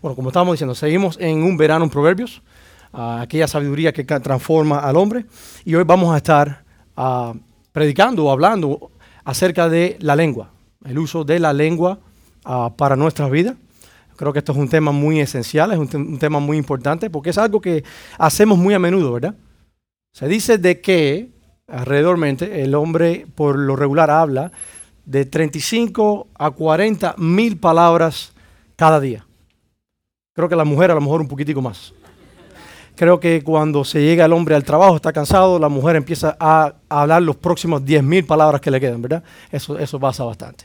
Bueno, 0.00 0.14
como 0.14 0.28
estábamos 0.28 0.54
diciendo, 0.54 0.76
seguimos 0.76 1.18
en 1.20 1.42
un 1.42 1.56
verano 1.56 1.84
en 1.84 1.90
Proverbios, 1.90 2.40
ah, 2.92 3.22
aquella 3.22 3.48
sabiduría 3.48 3.92
que 3.92 4.04
transforma 4.04 4.78
al 4.78 4.96
hombre. 4.96 5.26
Y 5.64 5.74
hoy 5.74 5.82
vamos 5.84 6.14
a 6.14 6.18
estar 6.18 6.64
ah, 6.96 7.34
predicando 7.72 8.26
o 8.26 8.30
hablando 8.30 8.92
acerca 9.24 9.68
de 9.68 9.96
la 10.00 10.14
lengua, 10.14 10.52
el 10.84 10.98
uso 10.98 11.24
de 11.24 11.40
la 11.40 11.52
lengua 11.52 11.98
ah, 12.44 12.72
para 12.76 12.94
nuestras 12.94 13.28
vidas. 13.30 13.56
Creo 14.16 14.32
que 14.32 14.38
esto 14.38 14.52
es 14.52 14.58
un 14.58 14.68
tema 14.68 14.92
muy 14.92 15.20
esencial, 15.20 15.72
es 15.72 15.78
un 15.78 16.18
tema 16.18 16.40
muy 16.40 16.56
importante, 16.56 17.10
porque 17.10 17.30
es 17.30 17.38
algo 17.38 17.60
que 17.60 17.84
hacemos 18.18 18.58
muy 18.58 18.74
a 18.74 18.78
menudo, 18.78 19.12
¿verdad? 19.12 19.34
Se 20.12 20.26
dice 20.26 20.58
de 20.58 20.80
que 20.80 21.30
alrededormente 21.68 22.62
el 22.62 22.74
hombre 22.74 23.26
por 23.34 23.56
lo 23.56 23.76
regular 23.76 24.10
habla 24.10 24.50
de 25.04 25.24
35 25.24 26.28
a 26.34 26.50
40 26.50 27.14
mil 27.18 27.58
palabras 27.58 28.32
cada 28.74 28.98
día. 28.98 29.27
Creo 30.38 30.48
que 30.48 30.54
la 30.54 30.64
mujer 30.64 30.92
a 30.92 30.94
lo 30.94 31.00
mejor 31.00 31.20
un 31.20 31.26
poquitico 31.26 31.60
más. 31.60 31.92
Creo 32.94 33.18
que 33.18 33.42
cuando 33.42 33.84
se 33.84 34.00
llega 34.00 34.24
el 34.24 34.32
hombre 34.32 34.54
al 34.54 34.62
trabajo, 34.62 34.94
está 34.94 35.12
cansado, 35.12 35.58
la 35.58 35.68
mujer 35.68 35.96
empieza 35.96 36.36
a, 36.38 36.74
hablar 36.88 37.22
los 37.22 37.34
próximos 37.34 37.84
10 37.84 38.04
mil 38.04 38.24
palabras 38.24 38.60
que 38.60 38.70
le 38.70 38.78
quedan, 38.78 39.02
¿verdad? 39.02 39.24
Eso, 39.50 39.76
eso 39.76 39.98
pasa 39.98 40.22
bastante. 40.22 40.64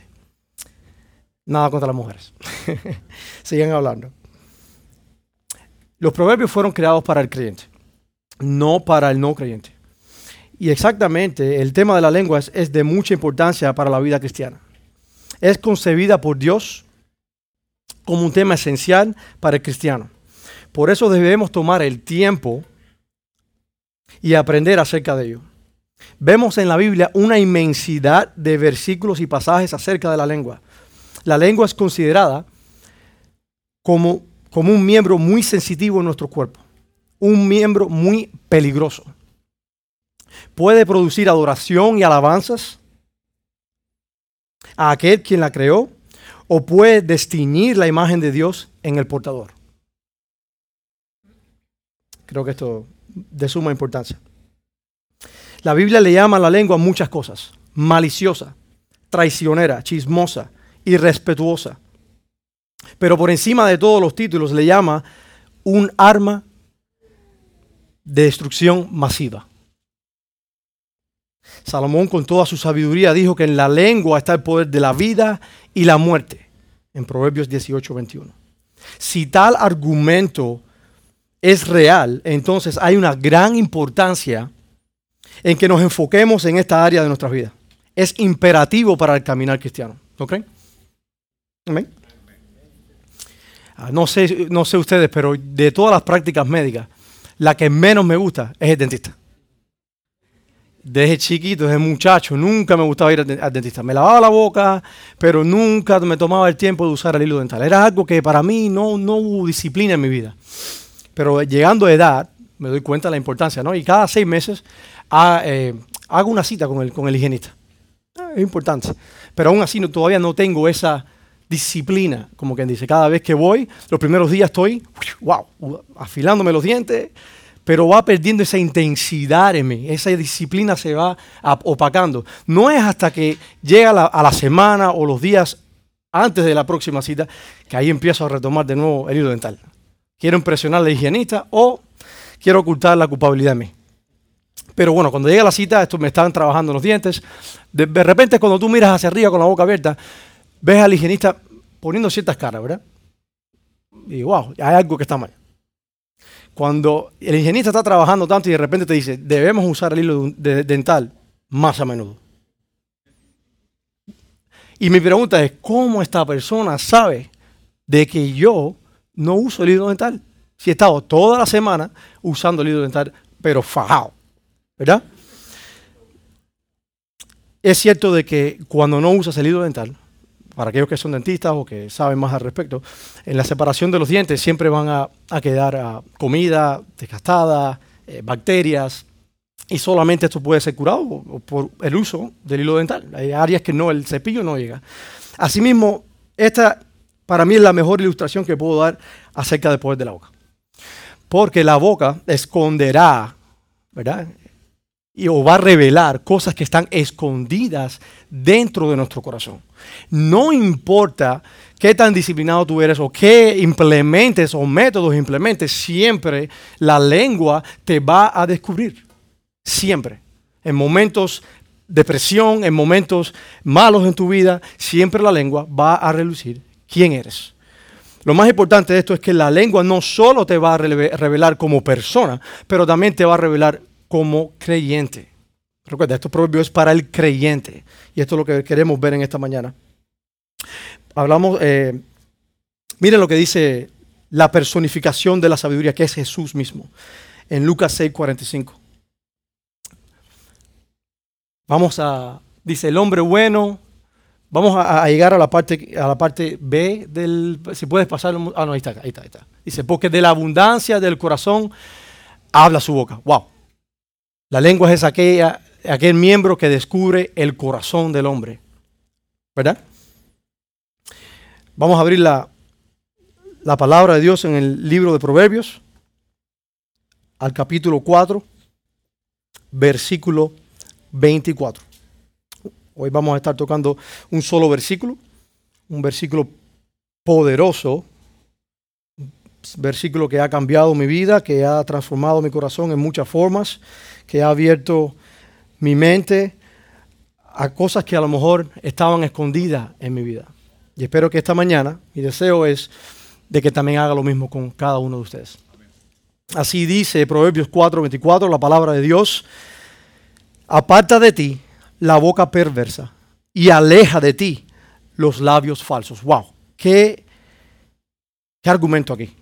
Nada 1.44 1.70
contra 1.70 1.88
las 1.88 1.96
mujeres. 1.96 2.32
Sigan 3.42 3.72
hablando. 3.72 4.12
Los 5.98 6.12
proverbios 6.12 6.52
fueron 6.52 6.70
creados 6.70 7.02
para 7.02 7.20
el 7.20 7.28
creyente, 7.28 7.64
no 8.38 8.78
para 8.78 9.10
el 9.10 9.18
no 9.18 9.34
creyente. 9.34 9.74
Y 10.56 10.70
exactamente, 10.70 11.60
el 11.60 11.72
tema 11.72 11.96
de 11.96 12.00
la 12.00 12.12
lengua 12.12 12.38
es 12.38 12.70
de 12.70 12.84
mucha 12.84 13.12
importancia 13.12 13.74
para 13.74 13.90
la 13.90 13.98
vida 13.98 14.20
cristiana. 14.20 14.60
Es 15.40 15.58
concebida 15.58 16.20
por 16.20 16.38
Dios 16.38 16.83
como 18.04 18.24
un 18.24 18.32
tema 18.32 18.54
esencial 18.54 19.16
para 19.40 19.56
el 19.56 19.62
cristiano. 19.62 20.10
Por 20.72 20.90
eso 20.90 21.08
debemos 21.08 21.52
tomar 21.52 21.82
el 21.82 22.00
tiempo 22.02 22.64
y 24.20 24.34
aprender 24.34 24.78
acerca 24.80 25.16
de 25.16 25.26
ello. 25.26 25.40
Vemos 26.18 26.58
en 26.58 26.68
la 26.68 26.76
Biblia 26.76 27.10
una 27.14 27.38
inmensidad 27.38 28.34
de 28.34 28.58
versículos 28.58 29.20
y 29.20 29.26
pasajes 29.26 29.72
acerca 29.74 30.10
de 30.10 30.16
la 30.16 30.26
lengua. 30.26 30.60
La 31.24 31.38
lengua 31.38 31.66
es 31.66 31.74
considerada 31.74 32.44
como, 33.82 34.22
como 34.50 34.72
un 34.72 34.84
miembro 34.84 35.18
muy 35.18 35.42
sensitivo 35.42 36.00
en 36.00 36.06
nuestro 36.06 36.28
cuerpo, 36.28 36.60
un 37.18 37.46
miembro 37.48 37.88
muy 37.88 38.30
peligroso. 38.48 39.04
Puede 40.54 40.84
producir 40.84 41.28
adoración 41.28 41.98
y 41.98 42.02
alabanzas 42.02 42.78
a 44.76 44.90
aquel 44.90 45.22
quien 45.22 45.40
la 45.40 45.52
creó 45.52 45.88
o 46.46 46.64
puede 46.64 47.02
destiñir 47.02 47.76
la 47.76 47.86
imagen 47.86 48.20
de 48.20 48.32
Dios 48.32 48.70
en 48.82 48.96
el 48.98 49.06
portador. 49.06 49.52
Creo 52.26 52.44
que 52.44 52.50
esto 52.52 52.86
de 53.08 53.48
suma 53.48 53.70
importancia. 53.70 54.18
La 55.62 55.74
Biblia 55.74 56.00
le 56.00 56.12
llama 56.12 56.36
a 56.36 56.40
la 56.40 56.50
lengua 56.50 56.76
muchas 56.76 57.08
cosas. 57.08 57.52
Maliciosa, 57.74 58.54
traicionera, 59.08 59.82
chismosa, 59.82 60.50
irrespetuosa. 60.84 61.78
Pero 62.98 63.16
por 63.16 63.30
encima 63.30 63.66
de 63.68 63.78
todos 63.78 64.00
los 64.00 64.14
títulos 64.14 64.52
le 64.52 64.66
llama 64.66 65.02
un 65.62 65.90
arma 65.96 66.44
de 68.04 68.24
destrucción 68.24 68.88
masiva. 68.90 69.48
Salomón 71.64 72.06
con 72.06 72.24
toda 72.24 72.44
su 72.46 72.56
sabiduría 72.56 73.12
dijo 73.12 73.34
que 73.34 73.44
en 73.44 73.56
la 73.56 73.68
lengua 73.68 74.18
está 74.18 74.34
el 74.34 74.42
poder 74.42 74.68
de 74.68 74.80
la 74.80 74.92
vida 74.92 75.40
y 75.72 75.84
la 75.84 75.96
muerte. 75.96 76.46
En 76.92 77.04
Proverbios 77.04 77.48
18, 77.48 77.94
21. 77.94 78.30
Si 78.98 79.26
tal 79.26 79.56
argumento 79.58 80.60
es 81.40 81.66
real, 81.66 82.20
entonces 82.24 82.78
hay 82.80 82.96
una 82.96 83.14
gran 83.14 83.56
importancia 83.56 84.50
en 85.42 85.56
que 85.56 85.66
nos 85.66 85.80
enfoquemos 85.80 86.44
en 86.44 86.58
esta 86.58 86.84
área 86.84 87.02
de 87.02 87.08
nuestras 87.08 87.32
vidas. 87.32 87.52
Es 87.96 88.14
imperativo 88.18 88.96
para 88.96 89.16
el 89.16 89.24
caminar 89.24 89.58
cristiano. 89.58 89.96
¿No 90.18 90.26
creen? 90.26 90.44
Amén. 91.66 91.88
Ah, 93.76 93.90
no, 93.90 94.06
sé, 94.06 94.46
no 94.50 94.64
sé 94.64 94.76
ustedes, 94.76 95.08
pero 95.08 95.34
de 95.36 95.72
todas 95.72 95.92
las 95.92 96.02
prácticas 96.02 96.46
médicas, 96.46 96.86
la 97.38 97.56
que 97.56 97.68
menos 97.68 98.04
me 98.04 98.16
gusta 98.16 98.52
es 98.60 98.70
el 98.70 98.78
dentista. 98.78 99.16
Desde 100.86 101.16
chiquito, 101.16 101.64
desde 101.64 101.78
muchacho, 101.78 102.36
nunca 102.36 102.76
me 102.76 102.82
gustaba 102.84 103.10
ir 103.10 103.20
al 103.20 103.26
de- 103.26 103.40
al 103.40 103.50
dentista. 103.50 103.82
Me 103.82 103.94
lavaba 103.94 104.20
la 104.20 104.28
boca, 104.28 104.82
pero 105.18 105.42
nunca 105.42 105.98
me 106.00 106.16
tomaba 106.18 106.46
el 106.48 106.56
tiempo 106.56 106.86
de 106.86 106.92
usar 106.92 107.16
el 107.16 107.22
hilo 107.22 107.38
dental. 107.38 107.62
Era 107.62 107.86
algo 107.86 108.04
que 108.04 108.22
para 108.22 108.42
mí 108.42 108.68
no, 108.68 108.98
no 108.98 109.14
hubo 109.16 109.46
disciplina 109.46 109.94
en 109.94 110.00
mi 110.02 110.10
vida. 110.10 110.36
Pero 111.14 111.42
llegando 111.42 111.86
a 111.86 111.92
edad, 111.92 112.28
me 112.58 112.68
doy 112.68 112.82
cuenta 112.82 113.08
de 113.08 113.12
la 113.12 113.16
importancia, 113.16 113.62
¿no? 113.62 113.74
Y 113.74 113.82
cada 113.82 114.06
seis 114.06 114.26
meses 114.26 114.62
ah, 115.10 115.40
eh, 115.44 115.74
hago 116.08 116.30
una 116.30 116.44
cita 116.44 116.68
con 116.68 116.82
el, 116.82 116.92
con 116.92 117.08
el 117.08 117.16
higienista. 117.16 117.54
Es 118.36 118.42
importante. 118.42 118.88
Pero 119.34 119.50
aún 119.50 119.62
así 119.62 119.80
todavía 119.88 120.18
no 120.18 120.34
tengo 120.34 120.68
esa 120.68 121.06
disciplina, 121.48 122.28
como 122.36 122.54
quien 122.54 122.68
dice. 122.68 122.86
Cada 122.86 123.08
vez 123.08 123.22
que 123.22 123.32
voy, 123.32 123.68
los 123.88 123.98
primeros 123.98 124.30
días 124.30 124.48
estoy, 124.48 124.82
wow, 125.20 125.46
afilándome 125.96 126.52
los 126.52 126.62
dientes, 126.62 127.10
pero 127.64 127.88
va 127.88 128.04
perdiendo 128.04 128.42
esa 128.42 128.58
intensidad 128.58 129.56
en 129.56 129.66
mí. 129.66 129.86
Esa 129.88 130.10
disciplina 130.10 130.76
se 130.76 130.94
va 130.94 131.16
opacando. 131.64 132.24
No 132.46 132.70
es 132.70 132.82
hasta 132.82 133.12
que 133.12 133.38
llega 133.62 133.90
a 133.90 134.22
la 134.22 134.32
semana 134.32 134.92
o 134.92 135.06
los 135.06 135.20
días 135.20 135.58
antes 136.12 136.44
de 136.44 136.54
la 136.54 136.64
próxima 136.64 137.02
cita 137.02 137.26
que 137.68 137.76
ahí 137.76 137.90
empiezo 137.90 138.26
a 138.26 138.28
retomar 138.28 138.66
de 138.66 138.76
nuevo 138.76 139.08
el 139.08 139.16
hilo 139.16 139.30
dental. 139.30 139.58
Quiero 140.18 140.36
impresionar 140.36 140.82
al 140.82 140.88
higienista 140.88 141.46
o 141.50 141.80
quiero 142.40 142.60
ocultar 142.60 142.96
la 142.96 143.08
culpabilidad 143.08 143.52
en 143.52 143.58
mí. 143.58 143.72
Pero 144.74 144.92
bueno, 144.92 145.10
cuando 145.10 145.28
llega 145.28 145.42
la 145.42 145.52
cita, 145.52 145.82
esto 145.82 145.98
me 145.98 146.08
están 146.08 146.32
trabajando 146.32 146.72
los 146.72 146.82
dientes. 146.82 147.22
De, 147.72 147.86
de 147.86 148.02
repente, 148.02 148.38
cuando 148.38 148.58
tú 148.58 148.68
miras 148.68 148.92
hacia 148.92 149.08
arriba 149.08 149.30
con 149.30 149.40
la 149.40 149.46
boca 149.46 149.62
abierta, 149.62 149.96
ves 150.60 150.82
al 150.82 150.92
higienista 150.92 151.36
poniendo 151.80 152.10
ciertas 152.10 152.36
caras, 152.36 152.62
¿verdad? 152.62 152.80
Y 154.08 154.22
wow, 154.22 154.52
hay 154.58 154.74
algo 154.74 154.96
que 154.96 155.04
está 155.04 155.16
mal. 155.16 155.32
Cuando 156.54 157.12
el 157.20 157.34
higienista 157.34 157.70
está 157.70 157.82
trabajando 157.82 158.26
tanto 158.28 158.48
y 158.48 158.52
de 158.52 158.58
repente 158.58 158.86
te 158.86 158.94
dice, 158.94 159.16
debemos 159.16 159.64
usar 159.66 159.92
el 159.92 160.00
hilo 160.00 160.30
de- 160.36 160.62
dental 160.64 161.12
más 161.48 161.80
a 161.80 161.84
menudo. 161.84 162.16
Y 164.78 164.90
mi 164.90 165.00
pregunta 165.00 165.42
es, 165.42 165.52
¿cómo 165.60 166.00
esta 166.02 166.24
persona 166.24 166.78
sabe 166.78 167.30
de 167.86 168.06
que 168.06 168.32
yo 168.32 168.76
no 169.14 169.34
uso 169.34 169.62
el 169.64 169.70
hilo 169.70 169.88
dental? 169.88 170.20
Si 170.56 170.70
he 170.70 170.72
estado 170.72 171.02
toda 171.02 171.38
la 171.38 171.46
semana 171.46 171.90
usando 172.22 172.62
el 172.62 172.68
hilo 172.68 172.82
dental, 172.82 173.12
pero 173.40 173.62
fajado, 173.62 174.12
¿verdad? 174.78 175.02
Es 177.62 177.78
cierto 177.78 178.12
de 178.12 178.24
que 178.24 178.58
cuando 178.68 179.00
no 179.00 179.10
usas 179.10 179.36
el 179.38 179.46
hilo 179.46 179.62
dental, 179.62 179.96
para 180.54 180.70
aquellos 180.70 180.88
que 180.88 180.96
son 180.96 181.12
dentistas 181.12 181.52
o 181.54 181.64
que 181.64 181.90
saben 181.90 182.18
más 182.18 182.32
al 182.32 182.40
respecto, 182.40 182.82
en 183.24 183.36
la 183.36 183.44
separación 183.44 183.90
de 183.90 183.98
los 183.98 184.08
dientes 184.08 184.40
siempre 184.40 184.68
van 184.68 184.88
a, 184.88 185.40
quedar 185.40 185.76
ah, 185.76 186.02
comida 186.18 186.80
desgastada, 186.98 187.80
eh, 188.06 188.20
bacterias, 188.22 189.06
y 189.68 189.78
solamente 189.78 190.26
esto 190.26 190.40
puede 190.40 190.60
ser 190.60 190.74
curado 190.74 191.00
o 191.02 191.40
por 191.40 191.70
el 191.80 191.96
uso 191.96 192.32
del 192.42 192.60
hilo 192.60 192.76
dental. 192.76 193.08
Hay 193.14 193.32
áreas 193.32 193.62
que 193.62 193.72
no, 193.72 193.90
el 193.90 194.04
cepillo 194.04 194.42
no 194.42 194.58
llega. 194.58 194.82
Asimismo, 195.38 196.04
esta 196.36 196.80
para 197.26 197.44
mí 197.44 197.54
es 197.54 197.62
la 197.62 197.72
mejor 197.72 198.00
ilustración 198.00 198.44
que 198.44 198.56
puedo 198.56 198.80
dar 198.80 198.98
acerca 199.32 199.70
del 199.70 199.78
poder 199.78 199.98
de 199.98 200.04
la 200.04 200.10
boca. 200.12 200.30
Porque 201.28 201.64
la 201.64 201.76
boca 201.76 202.20
esconderá, 202.26 203.34
¿verdad? 203.92 204.28
Y 205.14 205.28
o 205.28 205.44
va 205.44 205.54
a 205.54 205.58
revelar 205.58 206.24
cosas 206.24 206.54
que 206.54 206.64
están 206.64 206.88
escondidas 206.90 208.00
dentro 208.28 208.90
de 208.90 208.96
nuestro 208.96 209.22
corazón. 209.22 209.62
No 210.10 210.52
importa 210.52 211.42
qué 211.78 211.94
tan 211.94 212.12
disciplinado 212.12 212.66
tú 212.66 212.82
eres 212.82 212.98
o 212.98 213.10
qué 213.10 213.56
implementes 213.58 214.54
o 214.54 214.66
métodos 214.66 215.14
implementes, 215.14 215.70
siempre 215.70 216.48
la 216.78 216.98
lengua 216.98 217.62
te 217.84 218.00
va 218.00 218.32
a 218.34 218.46
descubrir. 218.46 219.06
Siempre. 219.64 220.20
En 220.64 220.74
momentos 220.74 221.42
de 221.86 222.04
presión, 222.04 222.64
en 222.64 222.74
momentos 222.74 223.34
malos 223.62 224.06
en 224.06 224.14
tu 224.14 224.28
vida, 224.28 224.60
siempre 224.76 225.22
la 225.22 225.30
lengua 225.30 225.66
va 225.66 225.94
a 225.94 226.12
relucir 226.12 226.62
quién 226.88 227.12
eres. 227.12 227.54
Lo 228.24 228.32
más 228.32 228.48
importante 228.48 228.94
de 228.94 229.00
esto 229.00 229.14
es 229.14 229.20
que 229.20 229.34
la 229.34 229.50
lengua 229.50 229.84
no 229.84 230.00
solo 230.00 230.46
te 230.46 230.56
va 230.56 230.74
a 230.74 230.78
revelar 230.78 231.58
como 231.58 231.84
persona, 231.84 232.40
pero 232.66 232.86
también 232.86 233.14
te 233.14 233.24
va 233.24 233.34
a 233.34 233.38
revelar 233.38 233.82
como 234.14 234.52
creyente. 234.58 235.28
Recuerda, 235.84 236.14
estos 236.14 236.30
proverbios 236.30 236.68
es 236.68 236.70
para 236.70 236.92
el 236.92 237.10
creyente. 237.10 237.82
Y 238.14 238.20
esto 238.20 238.36
es 238.36 238.38
lo 238.38 238.44
que 238.44 238.62
queremos 238.62 239.00
ver 239.00 239.14
en 239.14 239.22
esta 239.22 239.38
mañana. 239.38 239.74
Hablamos, 241.16 241.58
eh, 241.60 242.00
miren 243.00 243.18
lo 243.18 243.26
que 243.26 243.34
dice 243.34 243.90
la 244.30 244.52
personificación 244.52 245.40
de 245.40 245.48
la 245.48 245.56
sabiduría, 245.56 245.96
que 245.96 246.04
es 246.04 246.14
Jesús 246.14 246.54
mismo, 246.54 246.88
en 247.50 247.66
Lucas 247.66 247.90
6, 247.90 248.12
45. 248.12 248.80
Vamos 251.66 251.98
a, 251.98 252.40
dice, 252.62 252.90
el 252.90 252.96
hombre 252.98 253.20
bueno 253.20 253.80
Vamos 254.48 254.76
a, 254.76 255.08
llegar 255.08 255.34
a 255.34 255.38
la 255.38 255.50
parte 255.50 255.98
a 256.00 256.06
la 256.06 256.16
parte 256.16 256.56
B 256.60 257.06
del 257.08 257.58
si 257.72 257.86
puedes 257.86 258.06
pasar 258.06 258.36
ah 258.54 258.64
no 258.64 258.72
ahí 258.72 258.76
está, 258.76 258.90
ahí 258.90 259.08
está, 259.08 259.22
ahí 259.22 259.26
está. 259.26 259.48
Dice, 259.64 259.82
porque 259.82 260.08
de 260.08 260.22
la 260.22 260.28
abundancia 260.28 261.00
del 261.00 261.18
corazón 261.18 261.72
habla 262.52 262.78
su 262.78 262.94
boca. 262.94 263.20
Wow. 263.24 263.53
La 264.54 264.60
lengua 264.60 264.92
es 264.92 265.02
aquella, 265.02 265.60
aquel 265.82 266.14
miembro 266.14 266.56
que 266.56 266.68
descubre 266.68 267.32
el 267.34 267.56
corazón 267.56 268.12
del 268.12 268.24
hombre. 268.24 268.60
¿Verdad? 269.52 269.78
Vamos 271.74 271.98
a 271.98 272.00
abrir 272.02 272.20
la, 272.20 272.48
la 273.64 273.76
palabra 273.76 274.14
de 274.14 274.20
Dios 274.20 274.44
en 274.44 274.54
el 274.54 274.88
libro 274.88 275.12
de 275.12 275.18
Proverbios, 275.18 275.82
al 277.40 277.52
capítulo 277.52 277.98
4, 277.98 278.44
versículo 279.72 280.52
24. 281.10 281.82
Hoy 282.94 283.10
vamos 283.10 283.34
a 283.34 283.38
estar 283.38 283.56
tocando 283.56 283.96
un 284.30 284.40
solo 284.40 284.68
versículo, 284.68 285.18
un 285.88 286.00
versículo 286.00 286.46
poderoso, 287.24 288.04
versículo 289.76 290.28
que 290.28 290.40
ha 290.40 290.48
cambiado 290.48 290.94
mi 290.94 291.06
vida, 291.06 291.42
que 291.42 291.64
ha 291.64 291.82
transformado 291.84 292.42
mi 292.42 292.50
corazón 292.50 292.92
en 292.92 292.98
muchas 292.98 293.28
formas, 293.28 293.80
que 294.26 294.42
ha 294.42 294.48
abierto 294.48 295.14
mi 295.78 295.94
mente 295.94 296.56
a 297.54 297.72
cosas 297.72 298.04
que 298.04 298.16
a 298.16 298.20
lo 298.20 298.28
mejor 298.28 298.68
estaban 298.82 299.24
escondidas 299.24 299.90
en 300.00 300.14
mi 300.14 300.22
vida. 300.22 300.46
Y 300.96 301.04
espero 301.04 301.30
que 301.30 301.38
esta 301.38 301.54
mañana, 301.54 302.00
mi 302.14 302.22
deseo 302.22 302.66
es 302.66 302.90
de 303.48 303.62
que 303.62 303.70
también 303.70 303.98
haga 303.98 304.14
lo 304.14 304.22
mismo 304.22 304.48
con 304.48 304.70
cada 304.70 304.98
uno 304.98 305.16
de 305.16 305.22
ustedes. 305.22 305.58
Así 306.54 306.86
dice 306.86 307.26
Proverbios 307.26 307.68
4:24, 307.70 308.50
la 308.50 308.58
palabra 308.58 308.92
de 308.92 309.00
Dios, 309.00 309.44
aparta 310.66 311.18
de 311.18 311.32
ti 311.32 311.60
la 312.00 312.16
boca 312.16 312.50
perversa 312.50 313.12
y 313.52 313.70
aleja 313.70 314.20
de 314.20 314.34
ti 314.34 314.66
los 315.16 315.40
labios 315.40 315.82
falsos. 315.82 316.22
¡Wow! 316.22 316.46
¿Qué, 316.76 317.24
qué 318.62 318.70
argumento 318.70 319.12
aquí? 319.12 319.34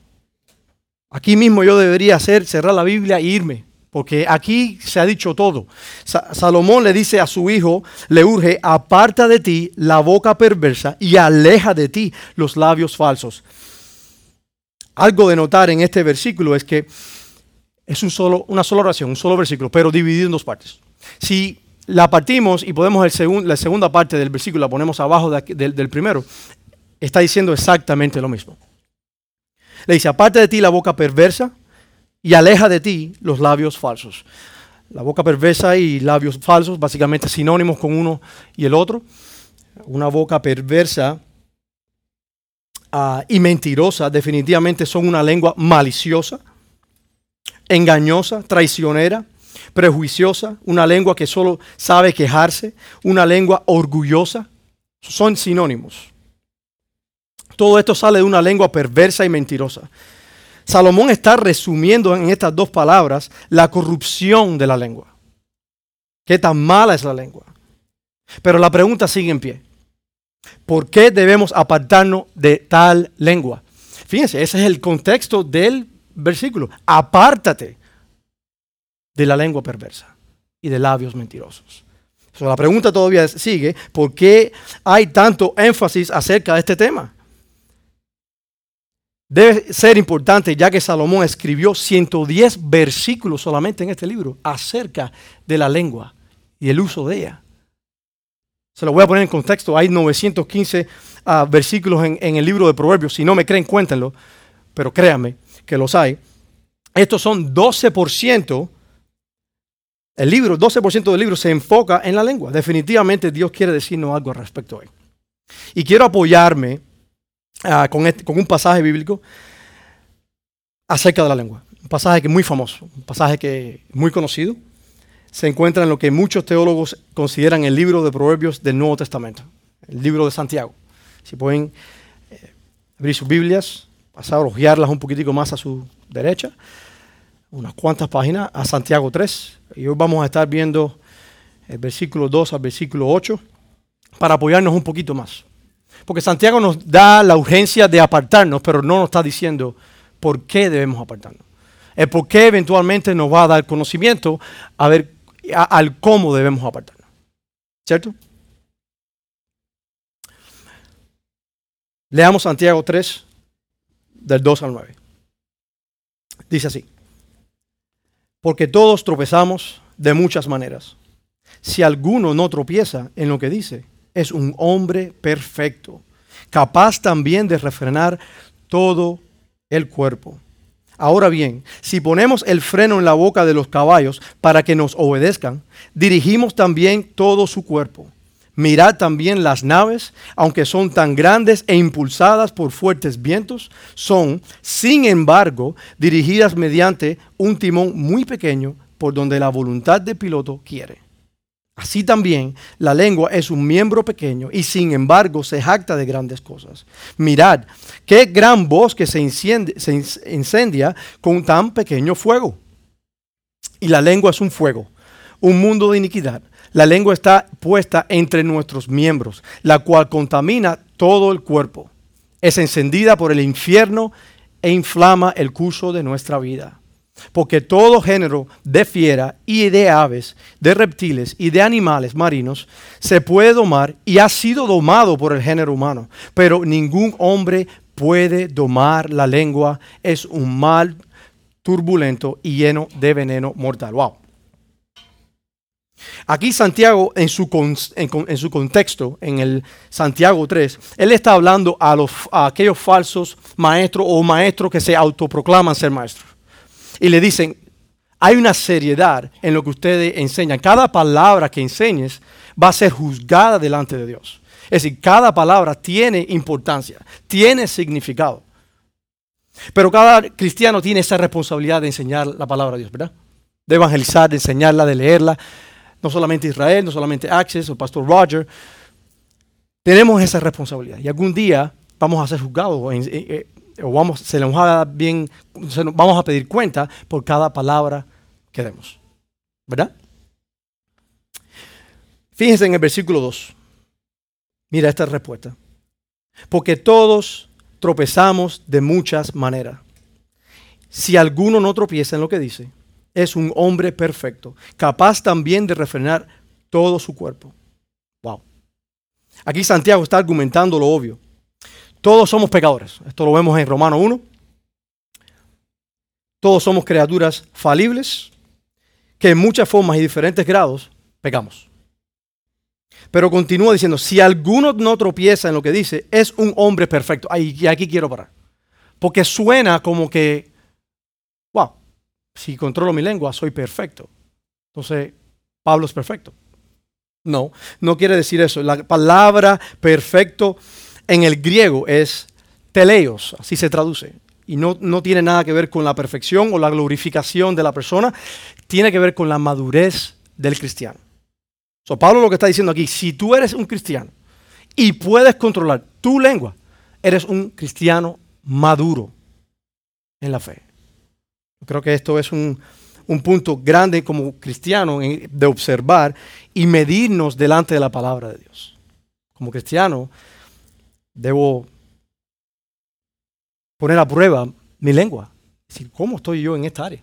Aquí 1.13 1.37
mismo 1.37 1.63
yo 1.63 1.79
debería 1.79 2.17
hacer, 2.17 2.47
cerrar 2.47 2.73
la 2.73 2.83
Biblia 2.83 3.19
e 3.19 3.23
irme, 3.23 3.67
porque 3.91 4.25
aquí 4.27 4.79
se 4.83 4.99
ha 4.99 5.05
dicho 5.05 5.35
todo. 5.35 5.67
Salomón 6.05 6.85
le 6.85 6.95
dice 6.95 7.21
a 7.21 7.27
su 7.27 7.51
hijo, 7.51 7.85
le 8.09 8.25
urge, 8.25 8.59
aparta 8.63 9.29
de 9.29 9.39
ti 9.39 9.71
la 9.77 9.99
boca 9.99 10.39
perversa 10.39 10.97
y 10.99 11.17
aleja 11.17 11.75
de 11.75 11.91
ti 11.91 12.15
los 12.35 12.57
labios 12.57 12.97
falsos. 12.97 13.45
Algo 14.95 15.29
de 15.29 15.37
notar 15.37 15.69
en 15.69 15.83
este 15.83 16.03
versículo 16.03 16.57
es 16.57 16.65
que 16.65 16.87
es 17.87 18.03
una 18.03 18.65
sola 18.65 18.81
oración, 18.81 19.11
un 19.11 19.17
solo 19.17 19.37
versículo, 19.37 19.71
pero 19.71 19.91
dividido 19.91 20.27
en 20.27 20.33
dos 20.33 20.45
partes. 20.45 20.81
Si 21.19 21.59
la 21.85 22.09
partimos 22.09 22.63
y 22.63 22.73
podemos 22.73 23.05
la 23.45 23.57
segunda 23.57 23.93
parte 23.93 24.17
del 24.17 24.31
versículo, 24.31 24.65
la 24.65 24.71
ponemos 24.71 24.99
abajo 24.99 25.31
del 25.31 25.89
primero, 25.91 26.25
está 27.01 27.21
diciendo 27.21 27.53
exactamente 27.53 28.19
lo 28.19 28.31
mismo. 28.31 28.57
Le 29.87 29.95
dice, 29.95 30.09
aparte 30.09 30.39
de 30.39 30.49
ti 30.49 30.61
la 30.61 30.69
boca 30.69 30.95
perversa 30.95 31.53
y 32.23 32.35
aleja 32.35 32.69
de 32.69 32.81
ti 32.81 33.13
los 33.21 33.41
labios 33.41 33.77
falsos. 33.79 34.25
La 34.91 35.03
boca 35.03 35.25
perversa 35.25 35.77
y 35.77 36.01
labios 36.01 36.39
falsos, 36.39 36.79
básicamente 36.79 37.29
sinónimos 37.29 37.79
con 37.79 37.93
uno 37.93 38.21
y 38.57 38.65
el 38.65 38.75
otro. 38.75 39.03
Una 39.87 40.09
boca 40.09 40.41
perversa 40.41 41.19
ah, 42.93 43.25
y 43.29 43.41
mentirosa 43.41 44.11
definitivamente 44.11 44.85
son 44.85 45.09
una 45.09 45.23
lengua 45.23 45.55
maliciosa, 45.57 46.41
engañosa, 47.69 48.43
traicionera, 48.43 49.25
prejuiciosa, 49.73 50.59
una 50.65 50.87
lengua 50.87 51.17
que 51.17 51.27
solo 51.27 51.59
sabe 51.77 52.13
quejarse, 52.13 52.75
una 53.03 53.25
lengua 53.25 53.63
orgullosa. 53.67 54.49
Son 55.01 55.37
sinónimos. 55.37 56.12
Todo 57.57 57.79
esto 57.79 57.95
sale 57.95 58.19
de 58.19 58.25
una 58.25 58.43
lengua 58.43 58.71
perversa 58.71 59.25
y 59.25 59.29
mentirosa. 59.29 59.91
Salomón 60.65 61.11
está 61.11 61.37
resumiendo 61.37 62.15
en 62.15 62.31
estas 62.31 62.55
dos 62.55 62.71
palabras 62.71 63.31
la 63.49 63.71
corrupción 63.71 64.59
de 64.59 64.67
la 64.67 64.77
lengua. 64.77 65.07
Qué 66.25 66.39
tan 66.39 66.63
mala 66.63 66.95
es 66.95 67.05
la 67.05 67.15
lengua. 67.15 67.45
Pero 68.41 68.59
la 68.59 68.71
pregunta 68.71 69.09
sigue 69.09 69.31
en 69.31 69.41
pie. 69.41 69.63
¿Por 70.65 70.89
qué 70.89 71.11
debemos 71.11 71.53
apartarnos 71.55 72.25
de 72.35 72.59
tal 72.59 73.11
lengua? 73.19 73.63
Fíjense, 74.07 74.43
ese 74.43 74.59
es 74.59 74.65
el 74.65 74.81
contexto 74.81 75.43
del 75.43 75.89
versículo. 76.15 76.71
Apártate 76.87 77.77
de 79.15 79.27
la 79.27 79.37
lengua 79.37 79.63
perversa 79.63 80.17
y 80.61 80.69
de 80.69 80.79
labios 80.79 81.15
mentirosos. 81.15 81.85
la 82.41 82.57
pregunta 82.57 82.93
todavía 82.93 83.29
sigue, 83.29 83.75
¿por 83.93 84.15
qué 84.15 84.53
hay 84.85 85.09
tanto 85.09 85.55
énfasis 85.57 86.11
acerca 86.11 86.55
de 86.55 86.61
este 86.61 86.77
tema? 86.77 87.13
Debe 89.33 89.73
ser 89.73 89.97
importante 89.97 90.55
ya 90.55 90.71
que 90.71 90.79
Salomón 90.79 91.25
escribió 91.25 91.75
110 91.75 92.69
versículos 92.69 93.41
solamente 93.41 93.83
en 93.83 93.89
este 93.89 94.07
libro 94.07 94.37
acerca 94.43 95.11
de 95.47 95.57
la 95.57 95.71
lengua 95.71 96.15
y 96.61 96.69
el 96.69 96.79
uso 96.79 97.09
de 97.09 97.17
ella. 97.17 97.43
Se 98.75 98.85
lo 98.85 98.93
voy 98.93 99.03
a 99.03 99.07
poner 99.07 99.23
en 99.23 99.31
contexto. 99.31 99.75
Hay 99.75 99.89
915 99.89 100.87
ah, 101.25 101.47
versículos 101.51 102.05
en, 102.05 102.37
el 102.37 102.45
libro 102.45 102.67
de 102.67 102.75
Proverbios. 102.75 103.15
Si 103.15 103.25
no 103.25 103.35
me 103.35 103.47
creen, 103.47 103.65
cuéntenlo. 103.65 104.13
Pero 104.75 104.93
créanme 104.93 105.37
que 105.65 105.79
los 105.79 105.95
hay. 105.95 106.19
Estos 106.95 107.23
son 107.23 107.55
12%. 107.55 108.69
El 110.15 110.29
libro, 110.29 110.59
12% 110.59 111.11
del 111.11 111.21
libro 111.21 111.37
se 111.37 111.51
enfoca 111.51 112.03
en 112.05 112.17
la 112.17 112.23
lengua. 112.23 112.51
Definitivamente 112.51 113.31
Dios 113.31 113.51
quiere 113.51 113.73
decirnos 113.73 114.15
algo 114.15 114.31
al 114.31 114.37
respecto 114.37 114.77
hoy. 114.77 114.91
Y 115.73 115.85
quiero 115.85 116.05
apoyarme 116.05 116.92
Ah, 117.65 117.89
este, 118.07 118.25
con, 118.25 118.39
un 118.39 118.47
pasaje 118.47 118.83
bíblico 118.83 119.23
acerca 120.89 121.23
de 121.23 121.29
la 121.29 121.37
lengua. 121.37 121.63
Un 121.81 121.89
pasaje 121.89 122.21
que 122.21 122.29
es 122.29 122.33
muy 122.33 122.43
famoso, 122.43 122.89
un 122.97 123.03
pasaje 123.03 123.39
que 123.39 123.83
es 123.89 123.95
muy 123.95 124.11
conocido. 124.11 124.57
Se 125.31 125.47
encuentra 125.47 125.85
en 125.85 125.89
lo 125.89 125.99
que 125.99 126.11
muchos 126.11 126.45
teólogos 126.45 126.99
consideran 127.15 127.65
el 127.65 127.75
libro 127.75 128.03
de 128.03 128.11
Proverbios 128.11 128.63
del 128.63 128.79
Nuevo 128.79 128.97
Testamento, 128.97 129.43
el 129.89 130.03
libro 130.03 130.25
de 130.25 130.31
Santiago. 130.31 130.75
Si 131.23 131.37
pueden 131.37 131.73
eh, 132.31 132.53
abrir 132.99 133.15
sus 133.15 133.29
Biblias, 133.29 133.89
pasar 134.13 134.39
a 134.39 134.43
hojearlas 134.43 134.91
un 134.91 134.99
poquitico 134.99 135.33
más 135.33 135.53
a 135.53 135.57
su 135.57 135.87
derecha, 136.09 136.53
unas 137.51 137.73
cuantas 137.75 138.09
páginas, 138.09 138.51
a 138.53 138.65
Santiago 138.65 139.11
3. 139.11 139.59
Y 139.77 139.87
hoy 139.87 139.95
vamos 139.97 140.23
a 140.23 140.27
estar 140.27 140.47
viendo 140.49 140.99
el 141.69 141.79
versículo 141.79 142.29
2 142.29 142.53
al 142.53 142.61
versículo 142.61 143.09
8 143.09 143.39
para 144.19 144.35
apoyarnos 144.35 144.75
un 144.75 144.83
poquito 144.83 145.15
más. 145.15 145.45
Porque 146.05 146.21
Santiago 146.21 146.61
nos 146.61 146.87
da 146.89 147.23
la 147.23 147.37
urgencia 147.37 147.89
de 147.89 148.01
apartarnos, 148.01 148.61
pero 148.63 148.83
no 148.83 148.97
nos 148.97 149.05
está 149.05 149.23
diciendo 149.23 149.77
por 150.21 150.43
qué 150.43 150.71
debemos 150.71 151.01
apartarnos. 151.01 151.43
El 151.95 152.09
por 152.09 152.27
qué 152.27 152.47
eventualmente 152.47 153.15
nos 153.15 153.33
va 153.33 153.45
a 153.45 153.49
dar 153.49 153.67
conocimiento 153.67 154.41
a 154.77 154.89
ver 154.89 155.15
al 155.55 155.99
cómo 155.99 156.35
debemos 156.35 156.65
apartarnos. 156.65 157.07
¿Cierto? 157.87 158.15
Leamos 162.11 162.43
Santiago 162.43 162.83
3, 162.83 163.25
del 164.15 164.43
2 164.43 164.63
al 164.63 164.73
9. 164.73 164.95
Dice 166.49 166.67
así. 166.67 166.85
Porque 168.41 168.67
todos 168.67 169.05
tropezamos 169.05 169.81
de 169.97 170.15
muchas 170.15 170.47
maneras. 170.47 170.97
Si 171.61 171.83
alguno 171.83 172.35
no 172.35 172.49
tropieza 172.51 173.11
en 173.17 173.29
lo 173.29 173.39
que 173.39 173.49
dice, 173.49 173.85
es 174.15 174.33
un 174.33 174.55
hombre 174.59 175.13
perfecto, 175.21 176.03
capaz 176.51 177.01
también 177.01 177.49
de 177.49 177.59
refrenar 177.59 178.19
todo 178.69 179.21
el 179.71 179.89
cuerpo. 179.89 180.39
Ahora 180.99 181.29
bien, 181.29 181.65
si 181.81 182.01
ponemos 182.01 182.45
el 182.47 182.61
freno 182.61 182.99
en 182.99 183.05
la 183.05 183.15
boca 183.15 183.45
de 183.45 183.55
los 183.55 183.69
caballos 183.69 184.21
para 184.41 184.63
que 184.63 184.77
nos 184.77 184.95
obedezcan, 184.97 185.63
dirigimos 185.95 186.55
también 186.55 187.03
todo 187.03 187.47
su 187.47 187.65
cuerpo. 187.65 188.07
Mirad 188.55 188.99
también 188.99 189.43
las 189.43 189.65
naves, 189.65 190.13
aunque 190.37 190.67
son 190.67 190.91
tan 190.91 191.15
grandes 191.15 191.65
e 191.67 191.75
impulsadas 191.75 192.53
por 192.53 192.71
fuertes 192.71 193.23
vientos, 193.23 193.71
son, 193.95 194.43
sin 194.61 195.07
embargo, 195.07 195.75
dirigidas 195.97 196.55
mediante 196.55 197.19
un 197.39 197.59
timón 197.59 197.97
muy 197.97 198.27
pequeño 198.27 198.77
por 198.99 199.15
donde 199.15 199.41
la 199.41 199.49
voluntad 199.49 200.03
del 200.03 200.17
piloto 200.17 200.61
quiere. 200.65 200.99
Así 201.75 202.05
también 202.05 202.55
la 202.79 202.93
lengua 202.93 203.31
es 203.31 203.51
un 203.51 203.67
miembro 203.67 204.05
pequeño 204.05 204.51
y 204.53 204.63
sin 204.63 204.93
embargo 204.93 205.43
se 205.43 205.63
jacta 205.63 205.97
de 205.97 206.05
grandes 206.05 206.41
cosas. 206.41 206.85
Mirad, 207.17 207.65
qué 208.05 208.27
gran 208.27 208.69
bosque 208.69 209.07
se, 209.07 209.29
se 209.31 210.05
incendia 210.31 210.95
con 211.21 211.45
tan 211.45 211.73
pequeño 211.73 212.15
fuego. 212.15 212.59
Y 213.81 213.89
la 213.89 214.03
lengua 214.03 214.31
es 214.31 214.41
un 214.41 214.51
fuego, 214.51 214.87
un 215.41 215.61
mundo 215.61 215.91
de 215.91 215.99
iniquidad. 215.99 216.43
La 216.73 216.85
lengua 216.87 217.15
está 217.15 217.47
puesta 217.59 218.07
entre 218.09 218.45
nuestros 218.45 218.89
miembros, 218.89 219.43
la 219.63 219.79
cual 219.79 220.09
contamina 220.09 220.79
todo 220.97 221.33
el 221.33 221.41
cuerpo. 221.41 221.91
Es 222.43 222.59
encendida 222.59 223.17
por 223.17 223.33
el 223.33 223.41
infierno 223.41 224.13
e 224.61 224.71
inflama 224.71 225.33
el 225.37 225.53
curso 225.53 225.93
de 225.93 226.03
nuestra 226.03 226.39
vida. 226.39 226.82
Porque 227.33 227.61
todo 227.61 228.01
género 228.01 228.47
de 228.65 228.85
fiera 228.85 229.37
y 229.47 229.71
de 229.71 229.91
aves, 229.91 230.37
de 230.61 230.75
reptiles 230.75 231.35
y 231.39 231.51
de 231.51 231.63
animales 231.63 232.15
marinos 232.15 232.69
se 232.99 233.21
puede 233.21 233.53
domar 233.53 233.95
y 234.05 234.19
ha 234.19 234.29
sido 234.29 234.67
domado 234.67 235.17
por 235.17 235.33
el 235.33 235.43
género 235.43 235.73
humano, 235.73 236.09
pero 236.35 236.65
ningún 236.65 237.15
hombre 237.19 237.69
puede 237.95 238.49
domar 238.49 239.11
la 239.11 239.27
lengua, 239.27 239.79
es 240.03 240.25
un 240.25 240.59
mal 240.59 240.97
turbulento 241.63 242.39
y 242.43 242.57
lleno 242.57 242.89
de 242.99 243.15
veneno 243.15 243.53
mortal. 243.55 243.95
Wow. 243.95 244.17
Aquí 246.27 246.53
Santiago, 246.53 247.13
en 247.15 247.29
su, 247.29 247.49
en, 247.95 248.37
su, 248.37 248.51
contexto, 248.51 249.19
en 249.21 249.39
el 249.39 249.63
Santiago 249.89 250.47
3, 250.49 250.79
él 250.97 251.13
está 251.13 251.33
hablando 251.33 251.77
a, 251.79 251.95
los, 251.95 252.11
a 252.33 252.47
aquellos 252.47 252.79
falsos 252.79 253.39
maestros 253.57 254.05
o 254.09 254.21
maestros 254.23 254.71
que 254.71 254.81
se 254.81 254.97
autoproclaman 254.97 255.77
ser 255.77 255.93
maestros. 255.93 256.32
Y 257.03 257.09
le 257.09 257.21
dicen, 257.21 257.57
hay 258.21 258.37
una 258.37 258.55
seriedad 258.55 259.29
en 259.43 259.55
lo 259.55 259.65
que 259.65 259.71
ustedes 259.71 260.17
enseñan. 260.19 260.61
Cada 260.61 260.87
palabra 260.87 261.51
que 261.51 261.61
enseñes 261.61 262.23
va 262.63 262.69
a 262.69 262.73
ser 262.73 262.93
juzgada 262.93 263.59
delante 263.59 263.97
de 263.97 264.07
Dios. 264.07 264.41
Es 264.71 264.85
decir, 264.85 265.01
cada 265.01 265.35
palabra 265.35 265.75
tiene 265.75 266.25
importancia, 266.29 266.99
tiene 267.27 267.67
significado. 267.67 268.45
Pero 269.75 269.91
cada 269.91 270.23
cristiano 270.31 270.81
tiene 270.81 271.01
esa 271.01 271.17
responsabilidad 271.17 271.81
de 271.81 271.89
enseñar 271.89 272.29
la 272.29 272.47
palabra 272.47 272.77
de 272.77 272.85
Dios, 272.85 272.93
¿verdad? 272.93 273.11
De 273.67 273.75
evangelizar, 273.75 274.31
de 274.31 274.37
enseñarla, 274.37 274.87
de 274.87 274.95
leerla. 274.95 275.37
No 276.01 276.09
solamente 276.09 276.47
Israel, 276.47 276.85
no 276.85 276.93
solamente 276.93 277.29
Access 277.29 277.69
o 277.69 277.75
Pastor 277.75 278.07
Roger. 278.07 278.47
Tenemos 279.83 280.23
esa 280.23 280.39
responsabilidad. 280.39 280.99
Y 280.99 281.09
algún 281.09 281.35
día 281.35 281.75
vamos 281.99 282.23
a 282.23 282.29
ser 282.29 282.39
juzgados 282.39 282.81
o 283.83 283.93
vamos, 283.93 284.21
se 284.21 284.41
nos 284.41 284.55
va 284.55 284.85
bien, 284.85 285.31
vamos 285.95 286.19
a 286.19 286.25
pedir 286.25 286.49
cuenta 286.49 286.89
por 287.09 287.25
cada 287.25 287.53
palabra 287.53 288.07
que 288.51 288.65
demos. 288.65 288.99
¿Verdad? 289.67 289.95
Fíjense 292.33 292.67
en 292.67 292.75
el 292.75 292.81
versículo 292.81 293.21
2. 293.21 293.55
Mira 294.71 294.89
esta 294.89 295.07
respuesta. 295.07 295.57
Porque 296.49 296.77
todos 296.77 297.49
tropezamos 297.79 298.63
de 298.67 298.81
muchas 298.81 299.35
maneras. 299.35 299.81
Si 300.89 301.17
alguno 301.17 301.61
no 301.61 301.73
tropieza 301.73 302.17
en 302.17 302.23
lo 302.23 302.29
que 302.29 302.39
dice, 302.39 302.71
es 303.15 303.37
un 303.37 303.53
hombre 303.55 303.93
perfecto, 303.93 304.55
capaz 304.77 305.23
también 305.23 305.67
de 305.67 305.75
refrenar 305.75 306.27
todo 306.71 306.99
su 306.99 307.15
cuerpo. 307.15 307.53
Wow. 308.23 308.43
Aquí 309.45 309.65
Santiago 309.65 310.03
está 310.03 310.19
argumentando 310.19 310.79
lo 310.79 310.87
obvio. 310.87 311.19
Todos 312.03 312.29
somos 312.29 312.51
pecadores. 312.51 313.01
Esto 313.07 313.25
lo 313.25 313.33
vemos 313.33 313.59
en 313.59 313.67
Romano 313.67 313.97
1. 313.97 314.21
Todos 316.41 316.63
somos 316.63 316.85
criaturas 316.85 317.45
falibles 317.53 318.33
que 319.19 319.31
en 319.31 319.39
muchas 319.39 319.69
formas 319.69 319.97
y 319.97 320.01
diferentes 320.01 320.45
grados 320.45 320.91
pecamos. 321.21 321.71
Pero 323.13 323.31
continúa 323.31 323.73
diciendo, 323.73 323.97
si 323.97 324.21
alguno 324.21 324.73
no 324.73 324.97
tropieza 324.97 325.49
en 325.49 325.55
lo 325.55 325.63
que 325.63 325.71
dice, 325.71 326.07
es 326.11 326.33
un 326.37 326.53
hombre 326.57 326.89
perfecto. 326.89 327.29
y 327.37 327.67
aquí 327.69 327.87
quiero 327.87 328.11
parar. 328.11 328.31
Porque 328.99 329.25
suena 329.25 329.81
como 329.81 330.11
que, 330.11 330.53
wow, 331.53 331.73
si 332.35 332.57
controlo 332.57 332.93
mi 332.93 333.03
lengua, 333.03 333.33
soy 333.33 333.53
perfecto. 333.53 334.09
Entonces, 334.73 335.13
Pablo 335.63 335.87
es 335.87 335.93
perfecto. 335.93 336.33
No, 337.25 337.53
no 337.81 337.97
quiere 337.97 338.17
decir 338.17 338.41
eso. 338.41 338.63
La 338.63 338.83
palabra 338.83 339.61
perfecto 339.81 340.57
en 341.13 341.25
el 341.25 341.43
griego 341.43 341.87
es 341.87 342.27
teleios, 342.73 343.37
así 343.39 343.55
se 343.55 343.69
traduce. 343.69 344.15
Y 344.47 344.57
no, 344.57 344.79
no 344.81 345.03
tiene 345.03 345.21
nada 345.21 345.45
que 345.45 345.53
ver 345.53 345.69
con 345.69 345.85
la 345.85 345.95
perfección 345.95 346.51
o 346.55 346.59
la 346.59 346.71
glorificación 346.71 347.55
de 347.55 347.63
la 347.63 347.73
persona, 347.73 348.15
tiene 348.67 348.91
que 348.91 348.99
ver 348.99 349.15
con 349.15 349.29
la 349.29 349.39
madurez 349.39 350.15
del 350.39 350.59
cristiano. 350.59 350.99
So, 351.85 351.99
Pablo 351.99 352.23
lo 352.23 352.31
que 352.31 352.37
está 352.37 352.47
diciendo 352.47 352.73
aquí, 352.73 352.87
si 352.87 353.13
tú 353.13 353.35
eres 353.35 353.53
un 353.53 353.67
cristiano 353.67 354.11
y 354.75 354.95
puedes 354.95 355.35
controlar 355.35 355.85
tu 356.01 356.19
lengua, 356.19 356.55
eres 357.03 357.25
un 357.25 357.51
cristiano 357.51 358.19
maduro 358.45 359.11
en 360.19 360.33
la 360.33 360.41
fe. 360.41 360.63
Creo 361.67 361.83
que 361.83 361.93
esto 361.93 362.19
es 362.19 362.33
un, 362.33 362.59
punto 363.23 363.61
grande 363.63 364.03
como 364.03 364.37
cristiano 364.41 365.01
de 365.01 365.47
observar 365.47 366.15
y 366.55 366.65
medirnos 366.65 367.37
delante 367.37 367.75
de 367.75 367.81
la 367.81 367.91
palabra 367.91 368.29
de 368.29 368.39
Dios. 368.39 368.79
Como 369.35 369.51
cristiano, 369.51 370.09
debo 371.15 371.67
poner 373.77 373.99
a 373.99 374.07
prueba 374.07 374.47
mi 374.79 374.93
lengua. 374.93 375.31
Es 375.69 375.75
decir, 375.75 375.91
¿cómo 375.91 376.17
estoy 376.17 376.43
yo 376.43 376.57
en 376.57 376.65
esta 376.65 376.87
área? 376.87 377.03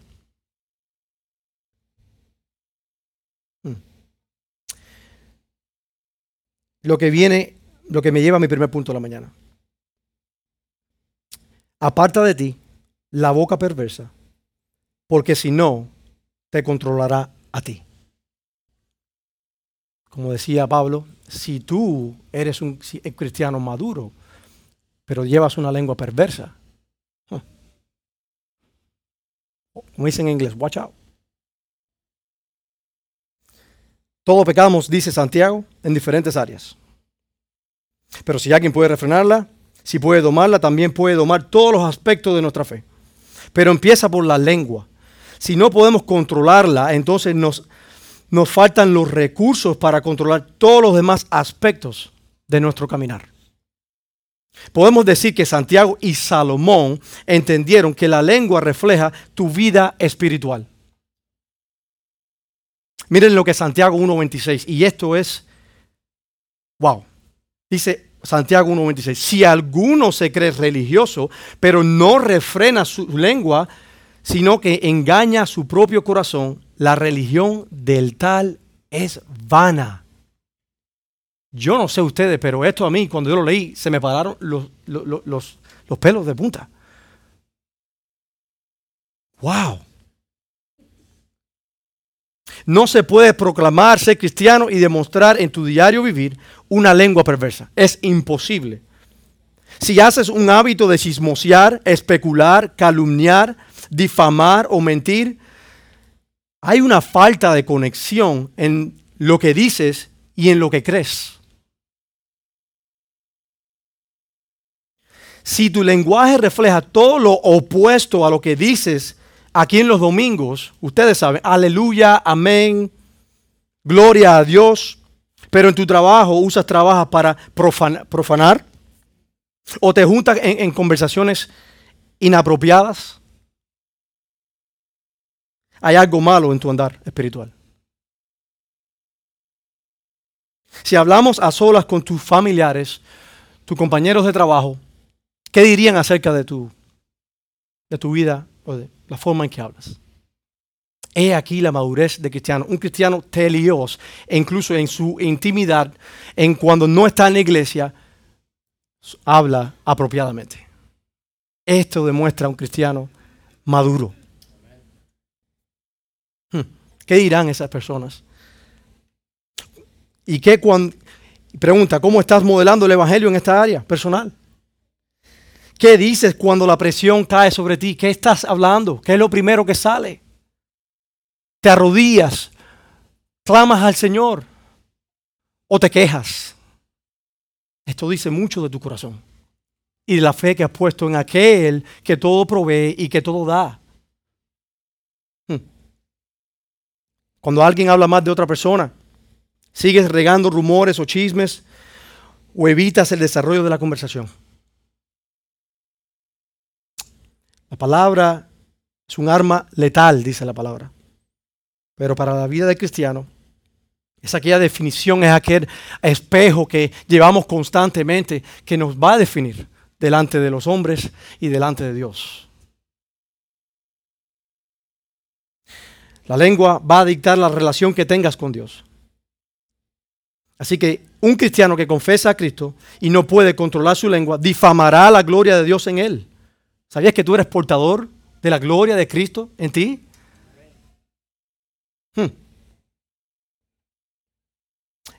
lo 6.84 6.98
que 6.98 7.10
viene, 7.10 7.56
lo 7.90 8.02
que 8.02 8.12
me 8.12 8.22
lleva 8.22 8.38
a 8.38 8.40
mi 8.40 8.48
primer 8.48 8.70
punto 8.72 8.92
de 8.92 8.96
la 8.96 9.00
mañana. 9.00 9.34
Aparta 11.80 12.24
de 12.24 12.36
ti 12.36 12.56
la 13.12 13.32
boca 13.32 13.58
perversa, 13.58 14.12
porque 15.08 15.36
si 15.36 15.52
no, 15.52 15.88
te 16.50 16.64
controlará 16.64 17.30
a 17.52 17.62
ti. 17.62 17.84
Como 20.10 20.32
decía 20.32 20.68
Pablo, 20.68 21.06
si 21.28 21.60
tú 21.60 22.16
eres 22.32 22.62
un 22.62 22.78
cristiano 22.78 23.60
maduro, 23.60 24.12
pero 25.06 25.24
llevas 25.24 25.58
una 25.58 25.72
lengua 25.72 25.96
perversa, 25.96 26.56
como 29.96 30.06
dicen 30.06 30.28
en 30.28 30.34
inglés, 30.34 30.54
watch 30.58 30.78
out. 30.78 30.92
Todos 34.24 34.46
pecamos, 34.46 34.90
dice 34.90 35.12
Santiago, 35.12 35.64
en 35.84 35.94
diferentes 35.94 36.38
áreas. 36.38 36.78
Pero 38.24 38.40
si 38.40 38.52
alguien 38.52 38.72
puede 38.72 38.90
refrenarla, 38.90 39.48
si 39.84 40.00
puede 40.00 40.22
domarla, 40.22 40.60
también 40.60 40.94
puede 40.94 41.16
domar 41.16 41.50
todos 41.50 41.74
los 41.74 41.84
aspectos 41.84 42.36
de 42.36 42.42
nuestra 42.42 42.66
fe. 42.66 42.84
Pero 43.54 43.72
empieza 43.72 44.10
por 44.10 44.26
la 44.26 44.38
lengua. 44.38 44.88
Si 45.38 45.56
no 45.56 45.70
podemos 45.70 46.04
controlarla, 46.04 46.94
entonces 46.94 47.34
nos, 47.34 47.68
nos 48.30 48.50
faltan 48.50 48.94
los 48.94 49.10
recursos 49.10 49.78
para 49.78 50.02
controlar 50.02 50.46
todos 50.58 50.82
los 50.82 50.96
demás 50.96 51.26
aspectos 51.30 52.12
de 52.48 52.60
nuestro 52.60 52.88
caminar. 52.88 53.30
Podemos 54.72 55.06
decir 55.06 55.34
que 55.34 55.46
Santiago 55.46 55.98
y 56.02 56.16
Salomón 56.16 57.00
entendieron 57.26 57.94
que 57.94 58.08
la 58.08 58.22
lengua 58.22 58.62
refleja 58.62 59.12
tu 59.34 59.50
vida 59.50 59.96
espiritual. 60.00 60.68
Miren 63.10 63.34
lo 63.34 63.44
que 63.44 63.54
Santiago 63.54 63.98
1.26, 63.98 64.66
y 64.68 64.84
esto 64.84 65.16
es, 65.16 65.46
wow, 66.80 67.04
dice 67.70 68.12
Santiago 68.22 68.70
1.26, 68.70 69.16
si 69.16 69.44
alguno 69.44 70.12
se 70.12 70.32
cree 70.32 70.52
religioso, 70.52 71.30
pero 71.60 71.84
no 71.84 72.20
refrena 72.20 72.86
su 72.86 73.08
lengua, 73.18 73.68
sino 74.22 74.60
que 74.60 74.82
engaña 74.84 75.44
a 75.44 75.48
su 75.48 75.68
propio 75.68 76.04
corazón, 76.04 76.64
la 76.80 76.96
religión 76.96 77.68
del 77.72 78.16
tal 78.16 78.60
es 78.90 79.22
vana. 79.48 80.06
Yo 81.52 81.78
no 81.78 81.88
sé 81.90 82.02
ustedes, 82.02 82.40
pero 82.40 82.64
esto 82.64 82.86
a 82.86 82.90
mí, 82.90 83.08
cuando 83.08 83.30
yo 83.30 83.36
lo 83.36 83.44
leí, 83.44 83.76
se 83.76 83.90
me 83.90 84.00
pararon 84.00 84.38
los, 84.40 84.70
los, 84.86 85.60
los 85.88 85.98
pelos 86.00 86.26
de 86.26 86.36
punta. 86.36 86.70
¡Wow! 89.42 89.80
No 92.66 92.88
se 92.88 93.04
puede 93.04 93.34
proclamar 93.34 94.00
ser 94.00 94.18
cristiano 94.18 94.70
y 94.70 94.80
demostrar 94.80 95.40
en 95.42 95.52
tu 95.52 95.66
diario 95.66 96.02
vivir 96.02 96.38
una 96.70 96.94
lengua 96.94 97.26
perversa. 97.26 97.72
Es 97.76 98.00
imposible. 98.04 98.82
Si 99.80 100.00
haces 100.00 100.30
un 100.30 100.50
hábito 100.50 100.88
de 100.88 100.98
chismosear, 100.98 101.82
especular, 101.84 102.76
calumniar, 102.76 103.58
difamar 103.90 104.68
o 104.70 104.80
mentir, 104.80 105.40
hay 106.62 106.82
una 106.82 107.02
falta 107.02 107.54
de 107.54 107.66
conexión 107.66 108.52
en 108.58 109.02
lo 109.18 109.40
que 109.40 109.54
dices 109.54 110.10
y 110.36 110.50
en 110.50 110.60
lo 110.60 110.70
que 110.70 110.84
crees. 110.84 111.40
Si 115.44 115.70
tu 115.70 115.84
lenguaje 115.84 116.38
refleja 116.38 116.82
todo 116.82 117.18
lo 117.18 117.32
opuesto 117.32 118.26
a 118.26 118.30
lo 118.30 118.40
que 118.40 118.56
dices 118.56 119.18
aquí 119.54 119.80
en 119.80 119.88
los 119.88 120.00
domingos, 120.00 120.74
ustedes 120.80 121.18
saben, 121.18 121.42
aleluya, 121.44 122.22
amén, 122.24 122.92
gloria 123.84 124.38
a 124.38 124.44
Dios, 124.44 125.00
pero 125.50 125.70
en 125.70 125.76
tu 125.76 125.86
trabajo 125.86 126.36
usas 126.36 126.66
trabajas 126.66 127.08
para 127.08 127.36
profanar 127.54 128.66
o 129.82 129.94
te 129.94 130.06
juntas 130.06 130.38
en, 130.42 130.60
en 130.60 130.72
conversaciones 130.72 131.50
inapropiadas. 132.20 133.19
Hay 135.82 135.96
algo 135.96 136.20
malo 136.20 136.52
en 136.52 136.60
tu 136.60 136.70
andar 136.70 137.00
espiritual. 137.06 137.54
Si 140.84 140.96
hablamos 140.96 141.40
a 141.40 141.52
solas 141.52 141.86
con 141.86 142.02
tus 142.02 142.22
familiares, 142.22 143.02
tus 143.66 143.78
compañeros 143.78 144.26
de 144.26 144.34
trabajo, 144.34 144.78
¿qué 145.52 145.64
dirían 145.64 145.96
acerca 145.96 146.32
de 146.32 146.44
tu, 146.44 146.72
de 147.90 147.98
tu 147.98 148.12
vida 148.12 148.48
o 148.64 148.78
de 148.78 148.90
la 149.08 149.18
forma 149.18 149.44
en 149.44 149.50
que 149.50 149.62
hablas. 149.62 150.00
He 151.16 151.34
aquí 151.34 151.60
la 151.60 151.72
madurez 151.72 152.22
de 152.22 152.30
cristiano. 152.30 152.66
Un 152.70 152.78
cristiano 152.78 153.22
telios, 153.22 154.00
e 154.28 154.38
incluso 154.38 154.76
en 154.76 154.88
su 154.88 155.18
intimidad, 155.20 155.92
en 156.36 156.54
cuando 156.54 156.88
no 156.88 157.08
está 157.08 157.28
en 157.28 157.34
la 157.34 157.40
iglesia, 157.40 157.94
habla 159.26 159.74
apropiadamente. 159.84 160.68
Esto 161.66 162.06
demuestra 162.06 162.48
un 162.48 162.56
cristiano 162.56 163.10
maduro. 163.66 164.14
¿Qué 167.10 167.16
dirán 167.16 167.50
esas 167.50 167.68
personas? 167.70 168.24
¿Y 170.28 170.40
qué 170.40 170.60
cuando, 170.60 170.96
pregunta, 171.58 172.00
¿cómo 172.00 172.20
estás 172.20 172.44
modelando 172.44 172.86
el 172.86 172.92
Evangelio 172.92 173.30
en 173.30 173.36
esta 173.36 173.60
área 173.60 173.82
personal? 173.82 174.32
¿Qué 175.80 175.98
dices 175.98 176.36
cuando 176.36 176.68
la 176.68 176.78
presión 176.78 177.26
cae 177.26 177.50
sobre 177.50 177.78
ti? 177.78 177.96
¿Qué 177.96 178.12
estás 178.12 178.46
hablando? 178.46 179.02
¿Qué 179.02 179.14
es 179.14 179.18
lo 179.18 179.28
primero 179.28 179.66
que 179.66 179.74
sale? 179.74 180.22
¿Te 181.60 181.72
arrodillas? 181.72 182.52
¿Clamas 183.44 183.82
al 183.82 183.96
Señor? 183.96 184.44
¿O 185.68 185.80
te 185.80 185.90
quejas? 185.90 186.54
Esto 187.88 188.08
dice 188.08 188.30
mucho 188.30 188.62
de 188.62 188.70
tu 188.70 188.80
corazón 188.80 189.20
y 190.06 190.18
de 190.18 190.22
la 190.22 190.34
fe 190.34 190.56
que 190.56 190.64
has 190.64 190.70
puesto 190.70 191.08
en 191.08 191.16
aquel 191.16 191.84
que 192.04 192.18
todo 192.18 192.46
provee 192.46 192.94
y 192.96 193.10
que 193.10 193.24
todo 193.24 193.48
da. 193.48 193.80
Hmm. 195.48 195.58
Cuando 197.42 197.64
alguien 197.64 197.90
habla 197.90 198.08
más 198.08 198.24
de 198.24 198.32
otra 198.32 198.46
persona, 198.46 198.92
sigues 199.72 200.10
regando 200.10 200.50
rumores 200.50 201.00
o 201.00 201.06
chismes 201.06 201.64
o 202.56 202.68
evitas 202.68 203.12
el 203.12 203.20
desarrollo 203.20 203.64
de 203.64 203.70
la 203.70 203.78
conversación. 203.78 204.30
La 207.70 207.78
palabra 207.78 208.50
es 209.08 209.18
un 209.18 209.30
arma 209.30 209.68
letal, 209.72 210.24
dice 210.24 210.46
la 210.46 210.54
palabra. 210.54 210.92
Pero 211.96 212.16
para 212.16 212.34
la 212.34 212.48
vida 212.48 212.66
del 212.66 212.78
cristiano, 212.78 213.26
es 214.22 214.36
aquella 214.36 214.60
definición, 214.60 215.24
es 215.24 215.32
aquel 215.32 215.68
espejo 216.02 216.68
que 216.68 216.92
llevamos 217.08 217.46
constantemente 217.46 218.44
que 218.66 218.78
nos 218.78 218.98
va 218.98 219.14
a 219.14 219.18
definir 219.18 219.68
delante 219.98 220.40
de 220.40 220.52
los 220.52 220.68
hombres 220.68 221.12
y 221.40 221.48
delante 221.48 221.84
de 221.84 221.94
Dios. 221.94 222.49
La 226.30 226.38
lengua 226.38 226.78
va 226.78 227.00
a 227.00 227.06
dictar 227.06 227.40
la 227.40 227.50
relación 227.50 227.92
que 227.92 228.06
tengas 228.06 228.38
con 228.38 228.52
Dios. 228.52 228.86
Así 230.60 230.78
que 230.78 231.02
un 231.22 231.36
cristiano 231.36 231.76
que 231.76 231.88
confesa 231.88 232.30
a 232.30 232.38
Cristo 232.38 232.76
y 233.00 233.10
no 233.10 233.26
puede 233.26 233.56
controlar 233.56 233.96
su 233.96 234.08
lengua, 234.08 234.38
difamará 234.38 235.10
la 235.10 235.24
gloria 235.24 235.58
de 235.58 235.64
Dios 235.64 235.88
en 235.88 235.98
él. 235.98 236.28
¿Sabías 236.88 237.16
que 237.16 237.24
tú 237.24 237.34
eres 237.34 237.48
portador 237.48 238.08
de 238.44 238.50
la 238.52 238.60
gloria 238.60 238.96
de 238.96 239.08
Cristo 239.08 239.50
en 239.58 239.72
ti? 239.72 240.06
Hmm. 242.16 242.28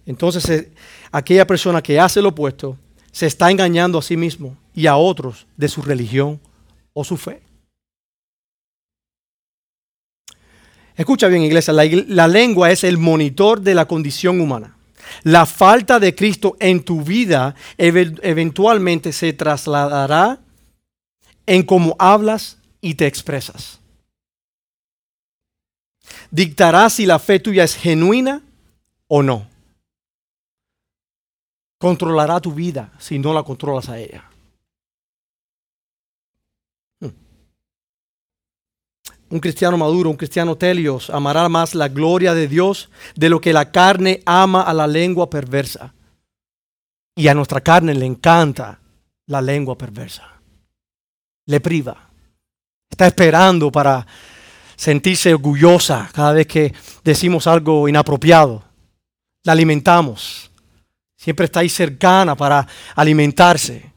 Entonces, 0.06 0.48
eh, 0.48 0.72
aquella 1.10 1.44
persona 1.44 1.82
que 1.82 1.98
hace 1.98 2.22
lo 2.22 2.28
opuesto 2.28 2.78
se 3.10 3.26
está 3.26 3.50
engañando 3.50 3.98
a 3.98 4.02
sí 4.02 4.16
mismo 4.16 4.56
y 4.76 4.86
a 4.86 4.94
otros 4.94 5.48
de 5.56 5.66
su 5.66 5.82
religión 5.82 6.38
o 6.92 7.02
su 7.02 7.16
fe. 7.16 7.49
Escucha 10.96 11.28
bien, 11.28 11.42
iglesia, 11.42 11.72
la, 11.72 12.28
lengua 12.28 12.70
es 12.70 12.84
el 12.84 12.98
monitor 12.98 13.60
de 13.60 13.74
la 13.74 13.86
condición 13.86 14.40
humana. 14.40 14.76
La 15.22 15.46
falta 15.46 15.98
de 15.98 16.14
Cristo 16.14 16.56
en 16.60 16.82
tu 16.82 17.02
vida 17.02 17.54
eventualmente 17.78 19.12
se 19.12 19.32
trasladará 19.32 20.40
en 21.46 21.62
cómo 21.62 21.96
hablas 21.98 22.58
y 22.80 22.94
te 22.94 23.06
expresas. 23.06 23.80
Dictará 26.30 26.88
si 26.90 27.06
la 27.06 27.18
fe 27.18 27.40
tuya 27.40 27.64
es 27.64 27.74
genuina 27.74 28.42
o 29.08 29.22
no. 29.22 29.46
Controlará 31.78 32.40
tu 32.40 32.52
vida 32.52 32.92
si 32.98 33.18
no 33.18 33.32
la 33.32 33.42
controlas 33.42 33.88
a 33.88 33.98
ella. 33.98 34.29
Un 39.30 39.38
cristiano 39.38 39.76
maduro, 39.76 40.10
un 40.10 40.16
cristiano 40.16 40.56
telios, 40.56 41.08
amará 41.08 41.48
más 41.48 41.76
la 41.76 41.88
gloria 41.88 42.34
de 42.34 42.48
Dios 42.48 42.90
de 43.14 43.28
lo 43.28 43.40
que 43.40 43.52
la 43.52 43.70
carne 43.70 44.22
ama 44.26 44.62
a 44.62 44.74
la 44.74 44.88
lengua 44.88 45.30
perversa. 45.30 45.94
Y 47.14 47.28
a 47.28 47.34
nuestra 47.34 47.60
carne 47.60 47.94
le 47.94 48.06
encanta 48.06 48.80
la 49.26 49.40
lengua 49.40 49.78
perversa. 49.78 50.28
Le 51.46 51.60
priva. 51.60 52.10
Está 52.90 53.06
esperando 53.06 53.70
para 53.70 54.04
sentirse 54.74 55.32
orgullosa 55.32 56.10
cada 56.12 56.32
vez 56.32 56.48
que 56.48 56.74
decimos 57.04 57.46
algo 57.46 57.88
inapropiado. 57.88 58.64
La 59.44 59.52
alimentamos. 59.52 60.50
Siempre 61.16 61.44
está 61.44 61.60
ahí 61.60 61.68
cercana 61.68 62.34
para 62.34 62.66
alimentarse. 62.96 63.92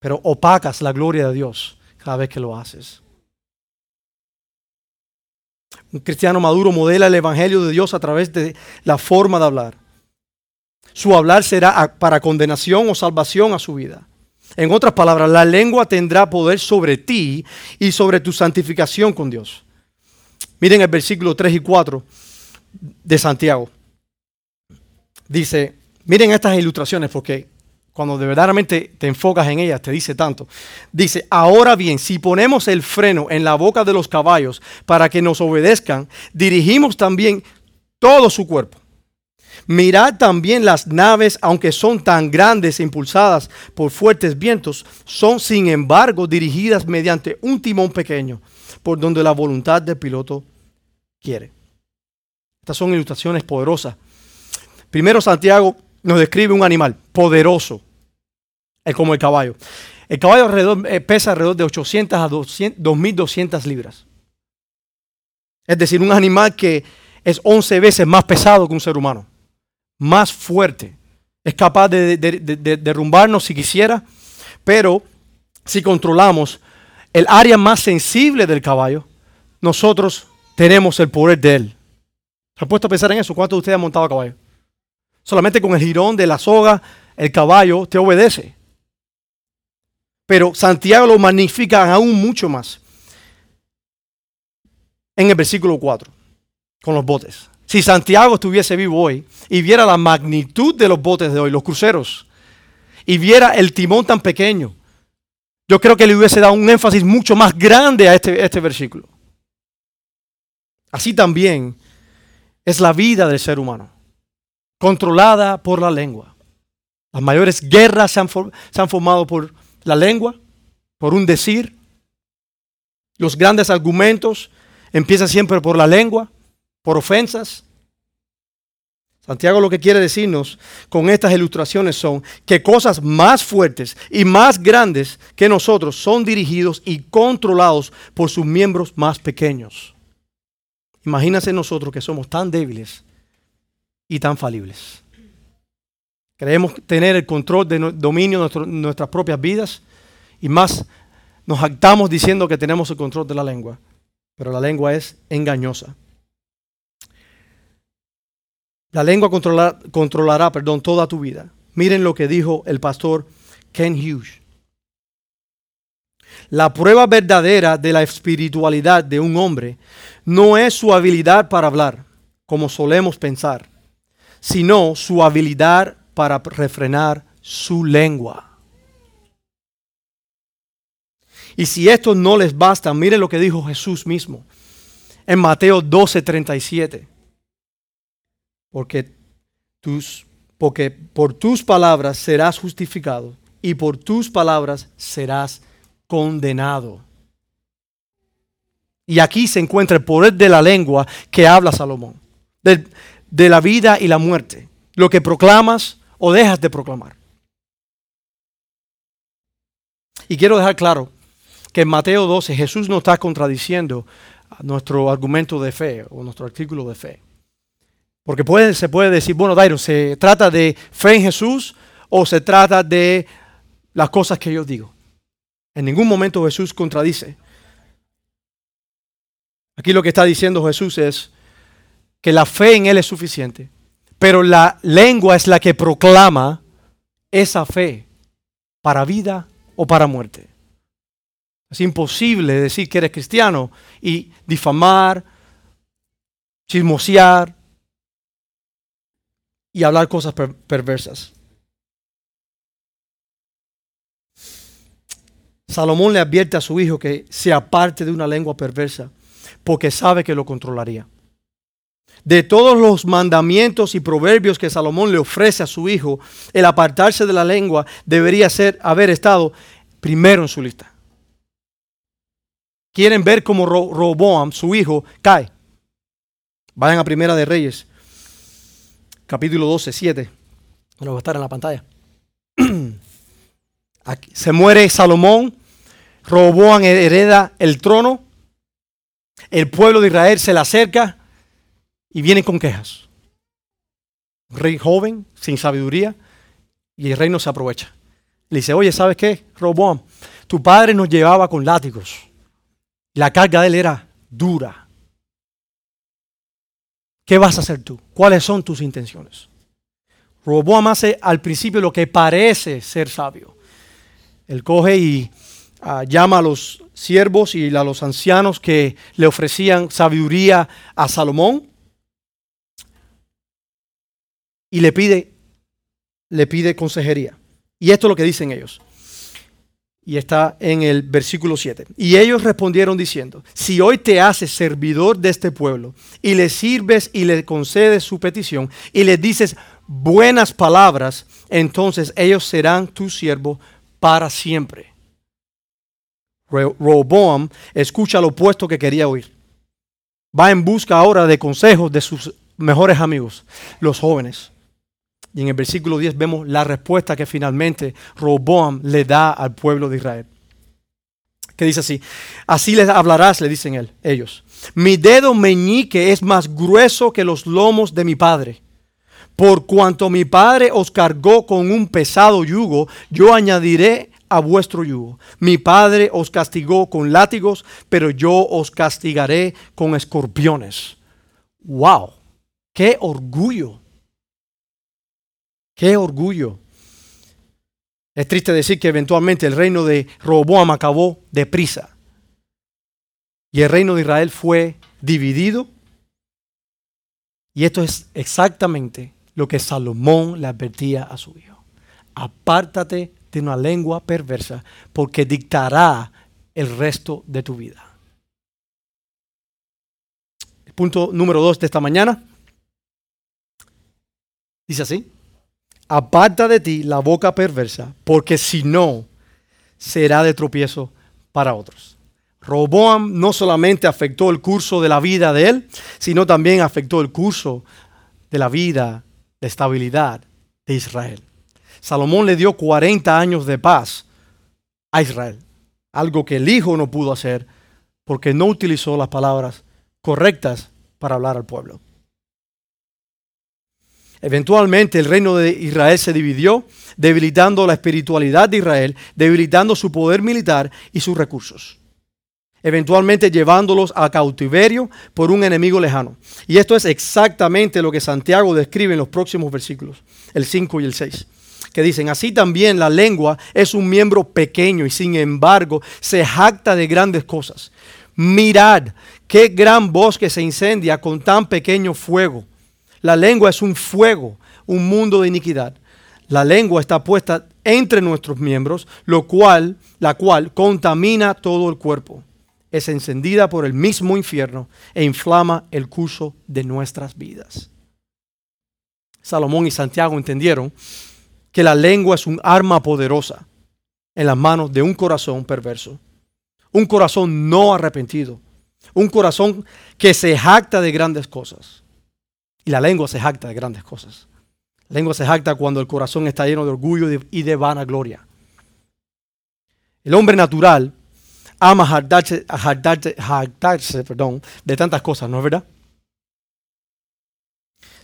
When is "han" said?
82.64-82.68, 83.74-83.82, 118.20-118.28, 118.82-118.90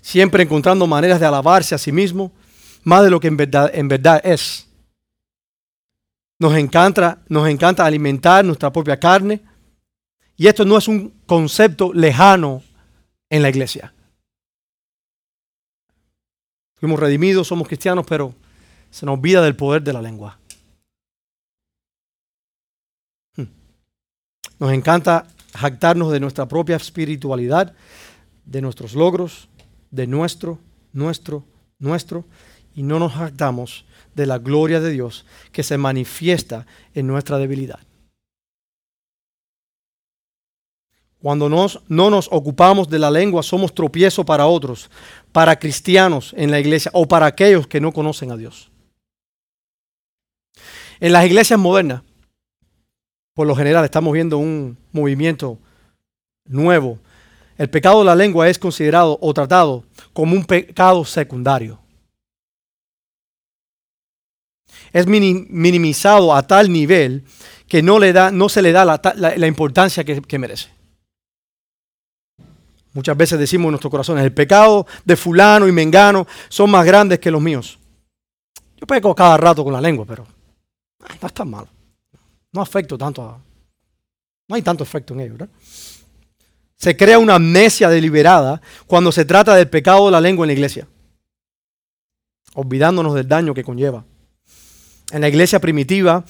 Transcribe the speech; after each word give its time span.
Siempre 0.00 0.42
encontrando 0.42 0.86
maneras 0.86 1.20
de 1.20 1.26
alabarse 1.26 1.74
a 1.74 1.78
sí 1.78 1.92
mismo 1.92 2.32
más 2.84 3.02
de 3.02 3.10
lo 3.10 3.18
que 3.18 3.28
en 3.28 3.36
verdad, 3.36 3.70
en 3.74 3.88
verdad 3.88 4.20
es. 4.22 4.68
Nos 6.38 6.54
encanta, 6.56 7.22
nos 7.28 7.48
encanta 7.48 7.86
alimentar 7.86 8.44
nuestra 8.44 8.70
propia 8.70 9.00
carne. 9.00 9.40
Y 10.36 10.46
esto 10.46 10.64
no 10.64 10.76
es 10.76 10.88
un 10.88 11.22
concepto 11.26 11.92
lejano 11.92 12.62
en 13.30 13.42
la 13.42 13.48
iglesia. 13.48 13.93
Fuimos 16.84 17.00
redimidos, 17.00 17.48
somos 17.48 17.66
cristianos, 17.66 18.04
pero 18.06 18.34
se 18.90 19.06
nos 19.06 19.14
olvida 19.16 19.40
del 19.40 19.56
poder 19.56 19.82
de 19.82 19.94
la 19.94 20.02
lengua. 20.02 20.38
Hmm. 23.34 23.46
Nos 24.58 24.70
encanta 24.70 25.26
jactarnos 25.54 26.12
de 26.12 26.20
nuestra 26.20 26.46
propia 26.46 26.76
espiritualidad, 26.76 27.74
de 28.44 28.60
nuestros 28.60 28.92
logros, 28.92 29.48
de 29.90 30.06
nuestro, 30.06 30.58
nuestro, 30.92 31.46
nuestro 31.78 32.26
y 32.74 32.82
no 32.82 32.98
nos 32.98 33.14
jactamos 33.14 33.86
de 34.14 34.26
la 34.26 34.36
gloria 34.36 34.78
de 34.78 34.90
Dios 34.90 35.24
que 35.52 35.62
se 35.62 35.78
manifiesta 35.78 36.66
en 36.92 37.06
nuestra 37.06 37.38
debilidad. 37.38 37.80
Cuando 41.24 41.48
nos, 41.48 41.80
no 41.88 42.10
nos 42.10 42.28
ocupamos 42.30 42.90
de 42.90 42.98
la 42.98 43.10
lengua, 43.10 43.42
somos 43.42 43.74
tropiezo 43.74 44.26
para 44.26 44.44
otros, 44.44 44.90
para 45.32 45.58
cristianos 45.58 46.34
en 46.36 46.50
la 46.50 46.60
iglesia 46.60 46.90
o 46.92 47.08
para 47.08 47.24
aquellos 47.24 47.66
que 47.66 47.80
no 47.80 47.92
conocen 47.92 48.30
a 48.30 48.36
Dios. 48.36 48.70
En 51.00 51.12
las 51.14 51.24
iglesias 51.24 51.58
modernas, 51.58 52.02
por 53.32 53.46
lo 53.46 53.56
general, 53.56 53.86
estamos 53.86 54.12
viendo 54.12 54.36
un 54.36 54.76
movimiento 54.92 55.58
nuevo. 56.44 56.98
El 57.56 57.70
pecado 57.70 58.00
de 58.00 58.04
la 58.04 58.14
lengua 58.14 58.50
es 58.50 58.58
considerado 58.58 59.16
o 59.22 59.32
tratado 59.32 59.82
como 60.12 60.34
un 60.34 60.44
pecado 60.44 61.06
secundario. 61.06 61.78
es 64.92 65.06
minimizado 65.06 66.34
a 66.34 66.46
tal 66.46 66.70
nivel 66.70 67.24
que 67.66 67.82
no, 67.82 67.98
le 67.98 68.12
da, 68.12 68.30
no 68.30 68.50
se 68.50 68.60
le 68.60 68.72
da 68.72 68.84
la, 68.84 69.46
importancia 69.46 70.04
que, 70.04 70.20
que, 70.20 70.38
merece. 70.38 70.83
Muchas 72.94 73.16
veces 73.16 73.38
decimos 73.38 73.66
en 73.66 73.72
nuestro 73.72 73.90
corazón, 73.90 74.18
el 74.18 74.32
pecado 74.32 74.86
de 75.04 75.16
fulano 75.16 75.68
y 75.68 75.72
mengano 75.72 76.26
son 76.48 76.70
más 76.70 76.86
grandes 76.86 77.18
que 77.18 77.30
los 77.30 77.42
míos. 77.42 77.78
Yo 78.76 78.86
peco 78.86 79.14
cada 79.14 79.36
rato 79.36 79.62
con 79.62 79.72
la 79.72 79.80
lengua, 79.80 80.04
pero 80.06 80.26
no 81.00 81.26
es 81.28 81.34
tan 81.34 81.50
malo. 81.50 81.68
No 82.52 82.62
afecto 82.62 82.96
tanto 82.96 83.22
a... 83.22 83.38
No 84.48 84.54
hay 84.54 84.62
tanto 84.62 84.84
efecto 84.84 85.14
en 85.14 85.20
ello, 85.20 85.32
¿verdad? 85.32 85.48
Se 86.76 86.96
crea 86.96 87.18
una 87.18 87.34
amnesia 87.34 87.88
deliberada 87.88 88.60
cuando 88.86 89.12
se 89.12 89.24
trata 89.24 89.54
del 89.54 89.68
pecado 89.68 90.06
de 90.06 90.12
la 90.12 90.20
lengua 90.20 90.44
en 90.44 90.48
la 90.48 90.52
iglesia, 90.54 90.86
olvidándonos 92.54 93.14
del 93.14 93.28
daño 93.28 93.54
que 93.54 93.64
conlleva 93.64 94.04
en 95.14 95.20
la 95.20 95.28
iglesia 95.28 95.60
primitiva, 95.60 96.24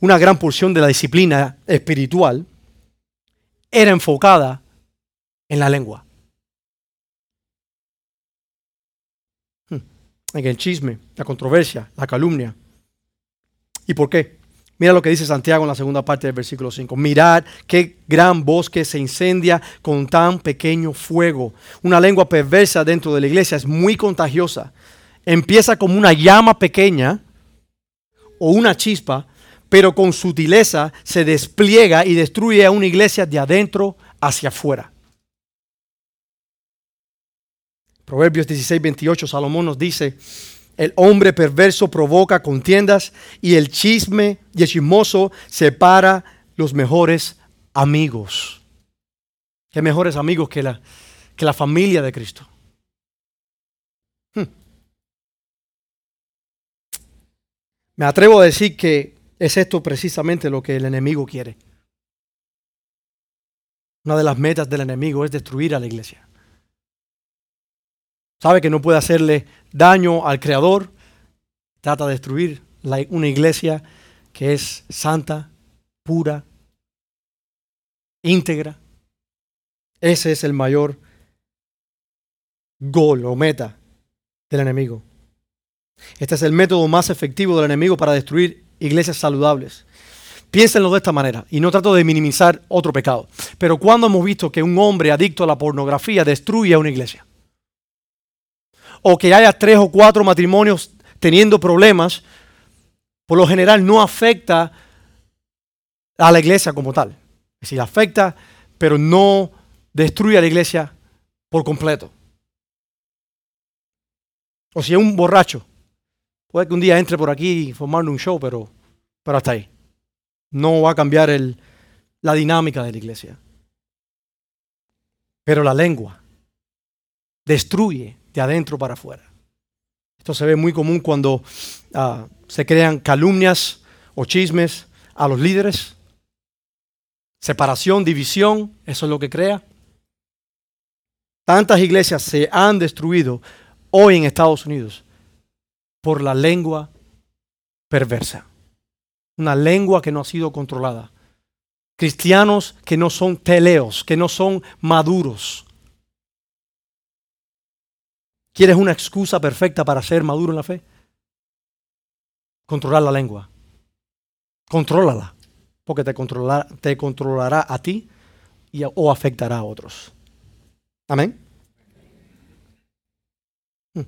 una 0.00 0.18
gran 0.18 0.38
porción 0.38 0.72
de 0.72 0.80
la 0.80 0.86
disciplina 0.86 1.58
espiritual 1.66 2.46
era 3.70 3.90
enfocada 3.90 4.62
en 5.48 5.58
la 5.58 5.68
lengua. 5.68 6.04
Hmm. 9.68 9.82
En 10.32 10.46
el 10.46 10.56
chisme, 10.56 10.98
la 11.16 11.24
controversia, 11.24 11.90
la 11.96 12.06
calumnia. 12.06 12.54
¿Y 13.86 13.94
por 13.94 14.08
qué? 14.08 14.38
Mira 14.78 14.94
lo 14.94 15.02
que 15.02 15.10
dice 15.10 15.26
Santiago 15.26 15.64
en 15.64 15.68
la 15.68 15.74
segunda 15.74 16.02
parte 16.02 16.26
del 16.26 16.34
versículo 16.34 16.70
5. 16.70 16.96
Mirad 16.96 17.44
qué 17.66 17.98
gran 18.08 18.44
bosque 18.44 18.84
se 18.84 18.98
incendia 18.98 19.60
con 19.82 20.06
tan 20.06 20.38
pequeño 20.38 20.94
fuego. 20.94 21.52
Una 21.82 22.00
lengua 22.00 22.28
perversa 22.28 22.82
dentro 22.82 23.14
de 23.14 23.20
la 23.20 23.26
iglesia 23.26 23.58
es 23.58 23.66
muy 23.66 23.96
contagiosa. 23.96 24.72
Empieza 25.26 25.76
como 25.76 25.98
una 25.98 26.14
llama 26.14 26.58
pequeña 26.58 27.22
o 28.38 28.52
una 28.52 28.74
chispa, 28.74 29.26
pero 29.68 29.94
con 29.94 30.14
sutileza 30.14 30.94
se 31.02 31.26
despliega 31.26 32.06
y 32.06 32.14
destruye 32.14 32.64
a 32.64 32.70
una 32.70 32.86
iglesia 32.86 33.26
de 33.26 33.38
adentro 33.38 33.98
hacia 34.18 34.48
afuera. 34.48 34.89
Proverbios 38.10 38.44
16, 38.44 38.82
28, 38.82 39.28
Salomón 39.28 39.66
nos 39.66 39.78
dice, 39.78 40.18
el 40.76 40.92
hombre 40.96 41.32
perverso 41.32 41.88
provoca 41.88 42.42
contiendas 42.42 43.12
y 43.40 43.54
el 43.54 43.68
chisme 43.68 44.38
y 44.52 44.64
el 44.64 44.68
chismoso 44.68 45.30
separa 45.46 46.24
los 46.56 46.74
mejores 46.74 47.38
amigos. 47.72 48.62
¿Qué 49.70 49.80
mejores 49.80 50.16
amigos 50.16 50.48
que 50.48 50.60
la, 50.60 50.80
que 51.36 51.44
la 51.44 51.52
familia 51.52 52.02
de 52.02 52.10
Cristo? 52.10 52.48
Me 57.94 58.06
atrevo 58.06 58.40
a 58.40 58.44
decir 58.44 58.76
que 58.76 59.14
es 59.38 59.56
esto 59.56 59.84
precisamente 59.84 60.50
lo 60.50 60.64
que 60.64 60.74
el 60.74 60.84
enemigo 60.84 61.24
quiere. 61.26 61.56
Una 64.04 64.16
de 64.16 64.24
las 64.24 64.36
metas 64.36 64.68
del 64.68 64.80
enemigo 64.80 65.24
es 65.24 65.30
destruir 65.30 65.76
a 65.76 65.78
la 65.78 65.86
iglesia. 65.86 66.26
Sabe 68.42 68.60
que 68.60 68.70
no 68.70 68.80
puede 68.80 68.98
hacerle 68.98 69.46
daño 69.72 70.26
al 70.26 70.40
Creador. 70.40 70.90
Trata 71.80 72.06
de 72.06 72.12
destruir 72.12 72.62
una 73.10 73.28
iglesia 73.28 73.82
que 74.32 74.54
es 74.54 74.84
santa, 74.88 75.50
pura, 76.02 76.44
íntegra. 78.22 78.78
Ese 80.00 80.32
es 80.32 80.44
el 80.44 80.54
mayor 80.54 80.98
gol 82.78 83.26
o 83.26 83.36
meta 83.36 83.76
del 84.48 84.60
enemigo. 84.60 85.02
Este 86.18 86.34
es 86.34 86.42
el 86.42 86.52
método 86.52 86.88
más 86.88 87.10
efectivo 87.10 87.56
del 87.56 87.66
enemigo 87.66 87.98
para 87.98 88.12
destruir 88.12 88.64
iglesias 88.78 89.18
saludables. 89.18 89.84
Piénsenlo 90.50 90.90
de 90.90 90.96
esta 90.96 91.12
manera, 91.12 91.44
y 91.50 91.60
no 91.60 91.70
trato 91.70 91.94
de 91.94 92.02
minimizar 92.02 92.62
otro 92.68 92.92
pecado, 92.92 93.28
pero 93.58 93.78
¿cuándo 93.78 94.08
hemos 94.08 94.24
visto 94.24 94.50
que 94.50 94.62
un 94.62 94.76
hombre 94.78 95.12
adicto 95.12 95.44
a 95.44 95.46
la 95.46 95.58
pornografía 95.58 96.24
destruye 96.24 96.74
a 96.74 96.78
una 96.78 96.88
iglesia? 96.88 97.24
O 99.02 99.16
que 99.16 99.32
haya 99.32 99.52
tres 99.52 99.78
o 99.78 99.90
cuatro 99.90 100.24
matrimonios 100.24 100.90
teniendo 101.18 101.58
problemas, 101.58 102.22
por 103.26 103.38
lo 103.38 103.46
general 103.46 103.84
no 103.84 104.02
afecta 104.02 104.72
a 106.18 106.32
la 106.32 106.40
iglesia 106.40 106.72
como 106.72 106.92
tal. 106.92 107.10
Es 107.10 107.68
decir, 107.68 107.80
afecta, 107.80 108.36
pero 108.78 108.98
no 108.98 109.50
destruye 109.92 110.38
a 110.38 110.40
la 110.40 110.46
iglesia 110.46 110.92
por 111.48 111.64
completo. 111.64 112.10
O 114.74 114.82
si 114.82 114.92
es 114.92 114.98
un 114.98 115.16
borracho, 115.16 115.64
puede 116.48 116.68
que 116.68 116.74
un 116.74 116.80
día 116.80 116.98
entre 116.98 117.18
por 117.18 117.30
aquí 117.30 117.72
formando 117.72 118.10
un 118.10 118.18
show, 118.18 118.38
pero, 118.38 118.70
pero 119.22 119.36
hasta 119.36 119.52
ahí. 119.52 119.68
No 120.50 120.82
va 120.82 120.92
a 120.92 120.94
cambiar 120.94 121.30
la 122.22 122.34
dinámica 122.34 122.82
de 122.82 122.92
la 122.92 122.98
iglesia. 122.98 123.38
Pero 125.44 125.62
la 125.62 125.74
lengua 125.74 126.20
destruye 127.44 128.16
de 128.32 128.40
adentro 128.40 128.78
para 128.78 128.94
afuera. 128.94 129.30
Esto 130.18 130.34
se 130.34 130.46
ve 130.46 130.56
muy 130.56 130.72
común 130.72 131.00
cuando 131.00 131.42
ah, 131.94 132.26
se 132.46 132.66
crean 132.66 132.98
calumnias 132.98 133.80
o 134.14 134.24
chismes 134.24 134.86
a 135.14 135.26
los 135.28 135.40
líderes. 135.40 135.96
Separación, 137.40 138.04
división, 138.04 138.76
eso 138.84 139.06
es 139.06 139.10
lo 139.10 139.18
que 139.18 139.30
crea. 139.30 139.62
Tantas 141.46 141.80
iglesias 141.80 142.22
se 142.22 142.48
han 142.52 142.78
destruido 142.78 143.40
hoy 143.90 144.16
en 144.16 144.24
Estados 144.24 144.66
Unidos 144.66 145.04
por 146.02 146.22
la 146.22 146.34
lengua 146.34 146.90
perversa. 147.88 148.46
Una 149.36 149.56
lengua 149.56 150.02
que 150.02 150.12
no 150.12 150.20
ha 150.20 150.24
sido 150.24 150.52
controlada. 150.52 151.12
Cristianos 151.96 152.76
que 152.84 152.96
no 152.96 153.10
son 153.10 153.36
teleos, 153.36 154.04
que 154.04 154.16
no 154.16 154.28
son 154.28 154.62
maduros. 154.80 155.66
¿Quieres 158.52 158.76
una 158.76 158.92
excusa 158.92 159.40
perfecta 159.40 159.84
para 159.84 160.02
ser 160.02 160.22
maduro 160.22 160.52
en 160.52 160.56
la 160.56 160.62
fe? 160.62 160.82
Controlar 162.66 163.02
la 163.02 163.12
lengua. 163.12 163.48
Contrólala, 164.68 165.34
porque 165.84 166.04
te 166.04 166.14
controlará, 166.14 166.66
te 166.80 166.96
controlará 166.96 167.66
a 167.68 167.78
ti 167.78 168.08
y, 168.70 168.82
o 168.84 169.10
afectará 169.10 169.58
a 169.58 169.64
otros. 169.64 170.12
Amén. 171.08 171.38
Hmm. 173.94 174.02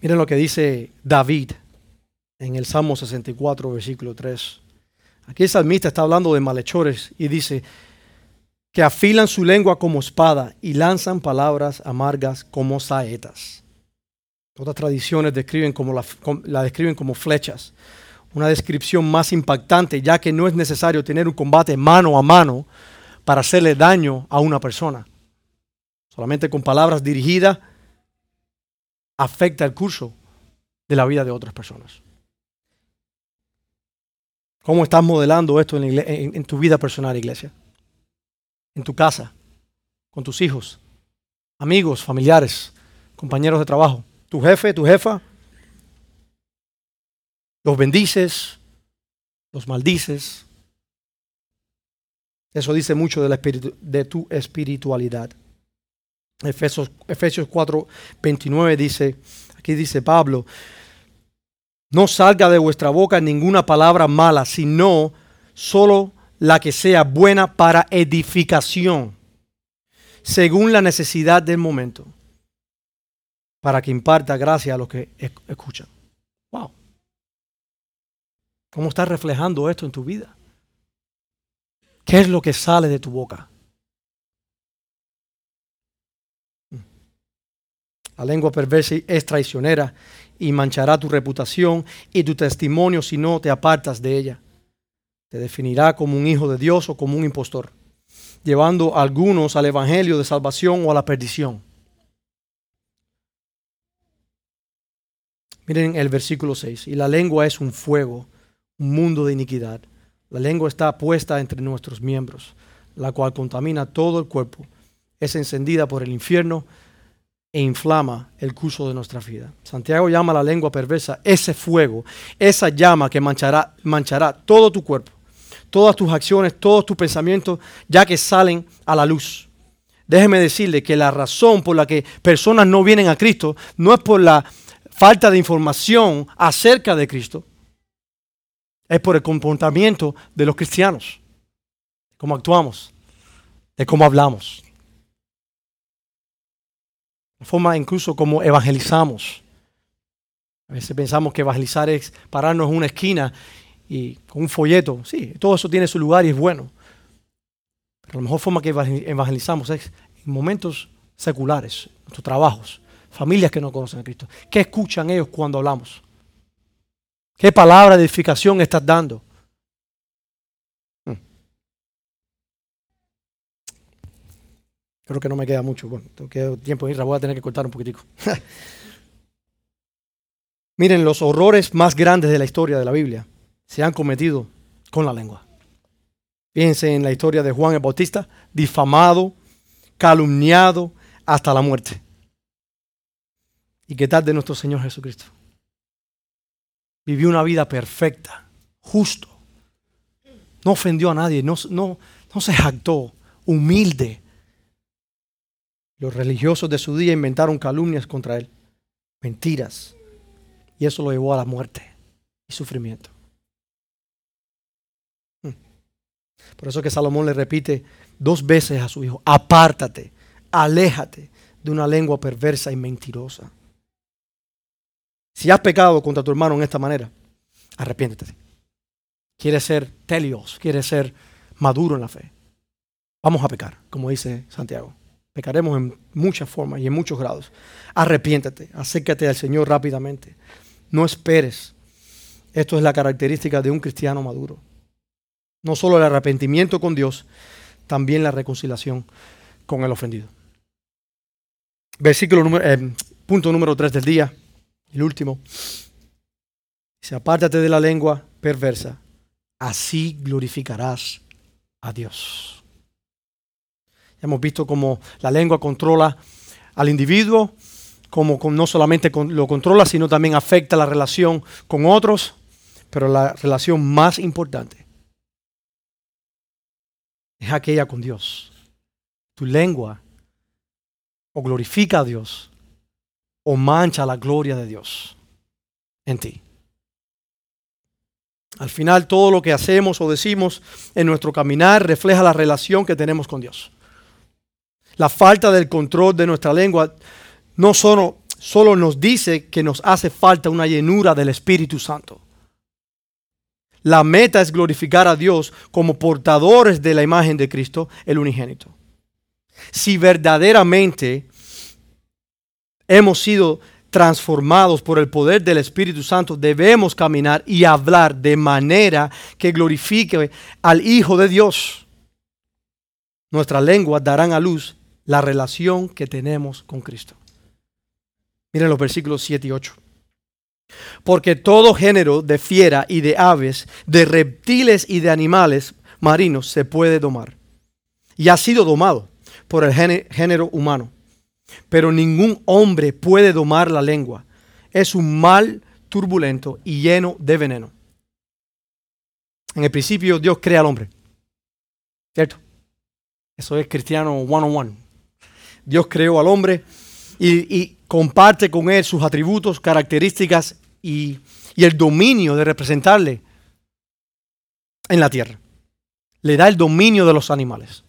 Miren 0.00 0.18
lo 0.18 0.26
que 0.26 0.36
dice 0.36 0.92
David 1.02 1.52
en 2.38 2.56
el 2.56 2.64
Salmo 2.64 2.96
64, 2.96 3.72
versículo 3.72 4.14
3. 4.14 4.60
Aquí 5.26 5.42
el 5.42 5.48
salmista 5.48 5.88
está 5.88 6.02
hablando 6.02 6.32
de 6.32 6.40
malhechores 6.40 7.12
y 7.18 7.28
dice 7.28 7.62
que 8.72 8.82
afilan 8.82 9.28
su 9.28 9.44
lengua 9.44 9.78
como 9.78 10.00
espada 10.00 10.54
y 10.60 10.74
lanzan 10.74 11.20
palabras 11.20 11.82
amargas 11.84 12.44
como 12.44 12.80
saetas. 12.80 13.64
Otras 14.58 14.74
tradiciones 14.74 15.32
describen 15.32 15.72
como 15.72 15.92
la, 15.92 16.04
la 16.44 16.62
describen 16.62 16.94
como 16.94 17.14
flechas. 17.14 17.72
Una 18.34 18.48
descripción 18.48 19.10
más 19.10 19.32
impactante, 19.32 20.02
ya 20.02 20.20
que 20.20 20.32
no 20.32 20.46
es 20.46 20.54
necesario 20.54 21.02
tener 21.02 21.28
un 21.28 21.34
combate 21.34 21.76
mano 21.76 22.18
a 22.18 22.22
mano 22.22 22.66
para 23.24 23.40
hacerle 23.40 23.74
daño 23.74 24.26
a 24.28 24.40
una 24.40 24.60
persona. 24.60 25.06
Solamente 26.08 26.50
con 26.50 26.62
palabras 26.62 27.02
dirigidas 27.02 27.58
afecta 29.16 29.64
el 29.64 29.74
curso 29.74 30.12
de 30.88 30.96
la 30.96 31.04
vida 31.04 31.24
de 31.24 31.30
otras 31.30 31.52
personas. 31.52 32.02
¿Cómo 34.62 34.82
estás 34.82 35.02
modelando 35.02 35.60
esto 35.60 35.76
en, 35.76 36.44
tu 36.44 36.58
vida 36.58 36.76
personal, 36.78 37.16
iglesia? 37.16 37.52
En 38.74 38.82
tu 38.84 38.94
casa, 38.94 39.32
con 40.10 40.24
tus 40.24 40.40
hijos, 40.40 40.78
amigos, 41.58 42.02
familiares, 42.02 42.72
compañeros 43.16 43.58
de 43.58 43.66
trabajo, 43.66 44.04
tu 44.28 44.40
jefe, 44.40 44.72
tu 44.72 44.84
jefa. 44.84 45.20
Los 47.64 47.76
bendices, 47.76 48.58
los 49.52 49.66
maldices. 49.66 50.46
Eso 52.54 52.72
dice 52.72 52.94
mucho 52.94 53.28
de, 53.28 54.04
tu 54.04 54.26
espiritualidad. 54.30 55.30
Efesios, 56.42 56.90
Efesios 57.06 57.48
4, 57.48 57.86
29 58.22 58.76
dice, 58.76 59.16
aquí 59.56 59.74
dice 59.74 60.02
Pablo, 60.02 60.46
no 61.90 62.06
salga 62.06 62.48
de 62.48 62.58
vuestra 62.58 62.90
boca 62.90 63.20
ninguna 63.20 63.66
palabra 63.66 64.08
mala, 64.08 64.44
sino 64.44 65.12
solo 65.54 66.12
la 66.38 66.60
que 66.60 66.72
sea 66.72 67.04
buena 67.04 67.54
para 67.56 67.86
edificación, 67.90 69.16
según 70.22 70.72
la 70.72 70.82
necesidad 70.82 71.42
del 71.42 71.58
momento, 71.58 72.06
para 73.60 73.82
que 73.82 73.90
imparta 73.90 74.36
gracia 74.36 74.74
a 74.74 74.78
los 74.78 74.88
que 74.88 75.08
escuchan. 75.46 75.88
Wow. 76.52 76.70
¿Cómo 78.70 78.88
estás 78.88 79.08
reflejando 79.08 79.68
esto 79.68 79.86
en 79.86 79.92
tu 79.92 80.04
vida? 80.04 80.36
¿Qué 82.04 82.20
es 82.20 82.28
lo 82.28 82.40
que 82.40 82.52
sale 82.52 82.88
de 82.88 82.98
tu 82.98 83.10
boca? 83.10 83.48
La 88.16 88.24
lengua 88.24 88.50
perversa 88.50 88.96
es 89.06 89.24
traicionera 89.24 89.94
y 90.40 90.50
manchará 90.50 90.98
tu 90.98 91.08
reputación 91.08 91.84
y 92.12 92.24
tu 92.24 92.34
testimonio 92.34 93.00
si 93.00 93.16
no 93.16 93.40
te 93.40 93.48
apartas 93.48 94.02
de 94.02 94.16
ella. 94.16 94.40
Te 95.28 95.38
definirá 95.38 95.94
como 95.94 96.16
un 96.16 96.26
hijo 96.26 96.48
de 96.48 96.58
Dios 96.58 96.88
o 96.88 96.96
como 96.96 97.16
un 97.16 97.24
impostor, 97.24 97.70
llevando 98.44 98.96
a 98.96 99.02
algunos 99.02 99.56
al 99.56 99.66
evangelio 99.66 100.16
de 100.16 100.24
salvación 100.24 100.84
o 100.86 100.90
a 100.90 100.94
la 100.94 101.04
perdición. 101.04 101.62
Miren 105.66 105.96
el 105.96 106.08
versículo 106.08 106.54
6. 106.54 106.88
Y 106.88 106.94
la 106.94 107.08
lengua 107.08 107.46
es 107.46 107.60
un 107.60 107.72
fuego, 107.72 108.26
un 108.78 108.94
mundo 108.94 109.26
de 109.26 109.34
iniquidad. 109.34 109.82
La 110.30 110.40
lengua 110.40 110.66
está 110.66 110.96
puesta 110.96 111.40
entre 111.40 111.60
nuestros 111.60 112.00
miembros, 112.00 112.54
la 112.96 113.12
cual 113.12 113.34
contamina 113.34 113.84
todo 113.84 114.18
el 114.18 114.28
cuerpo. 114.28 114.66
Es 115.20 115.36
encendida 115.36 115.86
por 115.86 116.02
el 116.02 116.08
infierno 116.08 116.64
e 117.52 117.60
inflama 117.60 118.30
el 118.38 118.54
curso 118.54 118.88
de 118.88 118.94
nuestra 118.94 119.20
vida. 119.20 119.52
Santiago 119.62 120.08
llama 120.08 120.32
la 120.32 120.42
lengua 120.42 120.72
perversa 120.72 121.20
ese 121.22 121.52
fuego, 121.52 122.02
esa 122.38 122.70
llama 122.70 123.10
que 123.10 123.20
manchará 123.20 124.32
todo 124.44 124.72
tu 124.72 124.82
cuerpo, 124.82 125.12
todas 125.70 125.96
tus 125.96 126.12
acciones, 126.12 126.58
todos 126.58 126.86
tus 126.86 126.96
pensamientos, 126.96 127.58
ya 127.88 128.04
que 128.06 128.16
salen 128.16 128.66
a 128.86 128.94
la 128.96 129.06
luz. 129.06 129.48
Déjeme 130.06 130.40
decirle 130.40 130.82
que 130.82 130.96
la 130.96 131.10
razón 131.10 131.62
por 131.62 131.76
la 131.76 131.86
que 131.86 132.04
personas 132.22 132.66
no 132.66 132.82
vienen 132.82 133.08
a 133.08 133.16
Cristo 133.16 133.56
no 133.76 133.92
es 133.92 134.00
por 134.00 134.20
la 134.20 134.44
falta 134.90 135.30
de 135.30 135.38
información 135.38 136.26
acerca 136.36 136.96
de 136.96 137.06
Cristo, 137.06 137.44
es 138.88 139.00
por 139.00 139.16
el 139.16 139.22
comportamiento 139.22 140.14
de 140.34 140.46
los 140.46 140.56
cristianos, 140.56 141.20
cómo 142.16 142.34
actuamos, 142.34 142.92
de 143.76 143.84
cómo 143.84 144.04
hablamos 144.04 144.64
la 147.38 147.46
forma 147.46 147.76
incluso 147.76 148.16
como 148.16 148.42
evangelizamos. 148.42 149.42
A 150.68 150.74
veces 150.74 150.94
pensamos 150.94 151.32
que 151.32 151.42
evangelizar 151.42 151.88
es 151.88 152.12
pararnos 152.30 152.68
en 152.68 152.76
una 152.76 152.86
esquina 152.86 153.32
y 153.88 154.14
con 154.14 154.42
un 154.42 154.48
folleto. 154.48 155.00
Sí, 155.04 155.34
todo 155.38 155.54
eso 155.54 155.68
tiene 155.68 155.86
su 155.86 155.98
lugar 155.98 156.24
y 156.24 156.30
es 156.30 156.36
bueno. 156.36 156.70
Pero 158.02 158.20
la 158.20 158.22
mejor 158.22 158.40
forma 158.40 158.62
que 158.62 158.70
evangelizamos 158.70 159.70
es 159.70 159.90
en 160.24 160.32
momentos 160.32 160.88
seculares, 161.16 161.88
nuestros 162.00 162.22
trabajos, 162.22 162.80
familias 163.10 163.50
que 163.50 163.60
no 163.60 163.72
conocen 163.72 164.00
a 164.00 164.04
Cristo. 164.04 164.28
¿Qué 164.50 164.60
escuchan 164.60 165.10
ellos 165.10 165.28
cuando 165.28 165.58
hablamos? 165.58 166.02
¿Qué 167.36 167.52
palabra 167.52 167.96
de 167.96 168.02
edificación 168.02 168.60
estás 168.60 168.84
dando? 168.84 169.22
Creo 175.04 175.20
que 175.20 175.28
no 175.28 175.36
me 175.36 175.46
queda 175.46 175.62
mucho. 175.62 175.88
Bueno, 175.88 176.06
tengo 176.14 176.28
que 176.28 176.58
tiempo 176.62 176.86
de 176.86 176.92
ir, 176.92 177.02
voy 177.02 177.16
a 177.16 177.20
tener 177.20 177.34
que 177.34 177.40
cortar 177.40 177.64
un 177.64 177.70
poquitico. 177.70 178.00
Miren, 180.76 181.02
los 181.02 181.22
horrores 181.22 181.72
más 181.72 181.96
grandes 181.96 182.30
de 182.30 182.38
la 182.38 182.44
historia 182.44 182.78
de 182.78 182.84
la 182.84 182.92
Biblia 182.92 183.26
se 183.68 183.82
han 183.82 183.92
cometido 183.92 184.46
con 184.90 185.04
la 185.04 185.12
lengua. 185.12 185.46
Fíjense 186.54 186.94
en 186.94 187.02
la 187.02 187.12
historia 187.12 187.42
de 187.42 187.52
Juan 187.52 187.74
el 187.74 187.80
Bautista, 187.80 188.28
difamado, 188.52 189.34
calumniado 189.96 190.92
hasta 191.24 191.54
la 191.54 191.62
muerte. 191.62 192.02
¿Y 193.86 193.94
qué 193.94 194.08
tal 194.08 194.24
de 194.24 194.34
nuestro 194.34 194.54
Señor 194.54 194.80
Jesucristo? 194.80 195.26
Vivió 197.06 197.28
una 197.28 197.42
vida 197.42 197.68
perfecta, 197.68 198.50
justo. 198.80 199.28
No 200.64 200.72
ofendió 200.72 201.10
a 201.10 201.14
nadie, 201.14 201.42
no, 201.42 201.54
no, 201.70 201.98
no 202.34 202.40
se 202.40 202.52
jactó, 202.52 203.14
humilde, 203.44 204.22
los 205.98 206.14
religiosos 206.14 206.70
de 206.70 206.78
su 206.78 206.96
día 206.96 207.12
inventaron 207.12 207.58
calumnias 207.58 208.06
contra 208.06 208.36
él, 208.36 208.48
mentiras, 209.20 209.96
y 210.78 210.86
eso 210.86 211.02
lo 211.02 211.10
llevó 211.10 211.34
a 211.34 211.38
la 211.38 211.44
muerte 211.44 211.82
y 212.48 212.52
sufrimiento. 212.52 213.10
Hmm. 215.42 215.54
Por 216.56 216.68
eso 216.68 216.82
que 216.82 216.90
Salomón 216.90 217.26
le 217.26 217.32
repite 217.32 217.84
dos 218.18 218.44
veces 218.44 218.82
a 218.82 218.88
su 218.88 219.04
hijo, 219.04 219.22
apártate, 219.24 220.12
aléjate 220.50 221.30
de 221.62 221.70
una 221.70 221.86
lengua 221.86 222.18
perversa 222.18 222.72
y 222.72 222.76
mentirosa. 222.76 223.50
Si 225.34 225.50
has 225.50 225.60
pecado 225.60 226.02
contra 226.02 226.22
tu 226.22 226.30
hermano 226.30 226.54
en 226.56 226.62
esta 226.62 226.78
manera, 226.78 227.10
arrepiéntete. 227.76 228.34
Quieres 229.38 229.64
ser 229.64 229.90
telios, 230.04 230.58
quieres 230.60 230.86
ser 230.86 231.14
maduro 231.58 231.94
en 231.94 232.00
la 232.00 232.08
fe. 232.08 232.32
Vamos 233.22 233.44
a 233.44 233.48
pecar, 233.48 233.78
como 233.90 234.10
dice 234.10 234.44
Santiago 234.48 234.94
Pecaremos 235.38 235.76
en 235.76 235.96
muchas 236.14 236.50
formas 236.50 236.80
y 236.80 236.88
en 236.88 236.92
muchos 236.92 237.16
grados. 237.16 237.52
Arrepiéntate, 237.94 238.70
acércate 238.74 239.28
al 239.28 239.36
Señor 239.36 239.68
rápidamente. 239.68 240.34
No 240.90 241.04
esperes. 241.04 241.76
Esto 242.52 242.76
es 242.76 242.82
la 242.82 242.92
característica 242.92 243.62
de 243.62 243.70
un 243.70 243.78
cristiano 243.78 244.20
maduro. 244.20 244.58
No 245.62 245.74
solo 245.74 245.96
el 245.96 246.04
arrepentimiento 246.04 246.80
con 246.80 246.94
Dios, 246.94 247.26
también 247.88 248.22
la 248.22 248.30
reconciliación 248.30 249.04
con 249.66 249.82
el 249.82 249.90
ofendido. 249.90 250.28
Versículo 251.98 252.44
número, 252.44 252.64
eh, 252.64 252.94
punto 253.26 253.50
número 253.50 253.74
3 253.74 253.92
del 253.92 254.04
día, 254.04 254.32
el 254.92 255.02
último. 255.02 255.40
Dice, 257.02 257.16
apártate 257.16 257.58
de 257.58 257.68
la 257.68 257.80
lengua 257.80 258.24
perversa, 258.40 259.00
así 259.58 260.16
glorificarás 260.20 261.20
a 261.80 261.92
Dios. 261.92 262.62
Hemos 264.20 264.40
visto 264.40 264.66
cómo 264.66 265.00
la 265.20 265.30
lengua 265.30 265.58
controla 265.58 266.16
al 266.76 266.88
individuo, 266.88 267.54
como 268.10 268.38
no 268.50 268.66
solamente 268.66 269.10
lo 269.10 269.46
controla, 269.46 269.84
sino 269.86 270.08
también 270.08 270.34
afecta 270.34 270.76
la 270.76 270.86
relación 270.86 271.42
con 271.66 271.84
otros, 271.86 272.34
pero 272.90 273.08
la 273.08 273.32
relación 273.32 273.84
más 273.84 274.18
importante 274.18 274.77
es 277.38 277.52
aquella 277.52 277.86
con 277.86 278.00
Dios. 278.00 278.52
Tu 279.34 279.46
lengua 279.46 280.00
o 281.32 281.42
glorifica 281.42 282.00
a 282.00 282.04
Dios 282.04 282.50
o 283.44 283.56
mancha 283.56 284.04
la 284.04 284.16
gloria 284.16 284.56
de 284.56 284.66
Dios 284.66 285.16
en 286.04 286.18
ti. 286.18 286.42
Al 288.58 288.70
final 288.70 289.06
todo 289.06 289.30
lo 289.30 289.40
que 289.40 289.52
hacemos 289.52 290.00
o 290.00 290.10
decimos 290.10 290.62
en 290.94 291.06
nuestro 291.06 291.32
caminar 291.32 291.86
refleja 291.86 292.22
la 292.22 292.32
relación 292.32 292.84
que 292.84 292.96
tenemos 292.96 293.28
con 293.28 293.40
Dios. 293.40 293.70
La 294.96 295.08
falta 295.08 295.52
del 295.52 295.68
control 295.68 296.16
de 296.16 296.26
nuestra 296.26 296.52
lengua 296.52 296.94
no 297.56 297.72
solo, 297.72 298.18
solo 298.38 298.74
nos 298.74 298.98
dice 298.98 299.46
que 299.46 299.62
nos 299.62 299.80
hace 299.84 300.10
falta 300.10 300.50
una 300.50 300.66
llenura 300.66 301.14
del 301.14 301.28
Espíritu 301.28 301.78
Santo. 301.78 302.20
La 303.82 304.04
meta 304.04 304.40
es 304.40 304.52
glorificar 304.52 305.06
a 305.08 305.16
Dios 305.16 305.52
como 305.70 305.98
portadores 305.98 306.82
de 306.82 306.94
la 306.94 307.02
imagen 307.02 307.36
de 307.36 307.48
Cristo, 307.48 307.88
el 308.04 308.18
unigénito. 308.18 308.74
Si 309.70 309.96
verdaderamente 309.96 311.26
hemos 312.86 313.20
sido 313.20 313.60
transformados 313.90 314.82
por 314.82 314.98
el 314.98 315.08
poder 315.08 315.42
del 315.42 315.58
Espíritu 315.58 316.02
Santo, 316.02 316.36
debemos 316.36 316.94
caminar 316.94 317.42
y 317.46 317.64
hablar 317.64 318.14
de 318.14 318.36
manera 318.36 319.10
que 319.38 319.52
glorifique 319.52 320.30
al 320.62 320.86
Hijo 320.86 321.16
de 321.16 321.28
Dios. 321.28 321.86
Nuestras 323.30 323.62
lenguas 323.62 324.02
darán 324.02 324.32
a 324.32 324.40
luz 324.40 324.76
la 325.04 325.20
relación 325.20 325.88
que 325.88 326.06
tenemos 326.06 326.62
con 326.62 326.80
Cristo. 326.80 327.14
Miren 328.52 328.68
los 328.68 328.78
versículos 328.78 329.22
7 329.22 329.48
y 329.48 329.50
8. 329.52 329.74
Porque 331.04 331.36
todo 331.36 331.74
género 331.74 332.22
de 332.22 332.38
fiera 332.38 332.84
y 332.88 333.00
de 333.00 333.16
aves, 333.16 333.68
de 333.86 334.04
reptiles 334.04 334.86
y 334.88 335.00
de 335.00 335.10
animales 335.10 335.74
marinos 336.00 336.48
se 336.48 336.64
puede 336.64 336.98
domar. 336.98 337.36
Y 338.16 338.28
ha 338.28 338.36
sido 338.36 338.64
domado 338.64 339.08
por 339.48 339.64
el 339.64 339.72
género 339.72 340.48
humano 340.52 340.90
pero 341.68 341.92
ningún 341.92 342.42
hombre 342.44 342.92
puede 342.92 343.32
domar 343.32 343.70
la 343.70 343.82
lengua. 343.82 344.24
Es 344.70 344.94
un 344.94 345.20
mal 345.20 345.62
turbulento 345.88 346.58
y 346.64 346.82
lleno 346.82 347.16
de 347.18 347.36
veneno. 347.36 347.70
En 349.54 349.64
el 349.64 349.70
principio 349.70 350.18
Dios 350.18 350.38
crea 350.40 350.60
al 350.60 350.66
hombre. 350.66 350.88
¿Cierto? 352.14 352.36
Eso 353.36 353.56
es 353.56 353.68
cristiano 353.68 354.18
one 354.20 354.46
on 354.46 354.56
one. 354.56 354.76
Dios 355.64 355.86
creó 355.88 356.18
al 356.20 356.26
hombre 356.26 356.64
y, 357.18 357.76
comparte 357.88 358.50
con 358.50 358.70
él 358.70 358.84
sus 358.84 359.02
atributos, 359.02 359.58
características 359.58 360.56
y, 360.82 361.18
el 361.56 361.76
dominio 361.76 362.36
de 362.36 362.44
representarle 362.44 363.20
en 364.88 365.00
la 365.00 365.10
tierra. 365.10 365.40
Le 366.22 366.36
da 366.36 366.46
el 366.46 366.56
dominio 366.56 367.04
de 367.04 367.12
los 367.12 367.32
animales. 367.32 367.82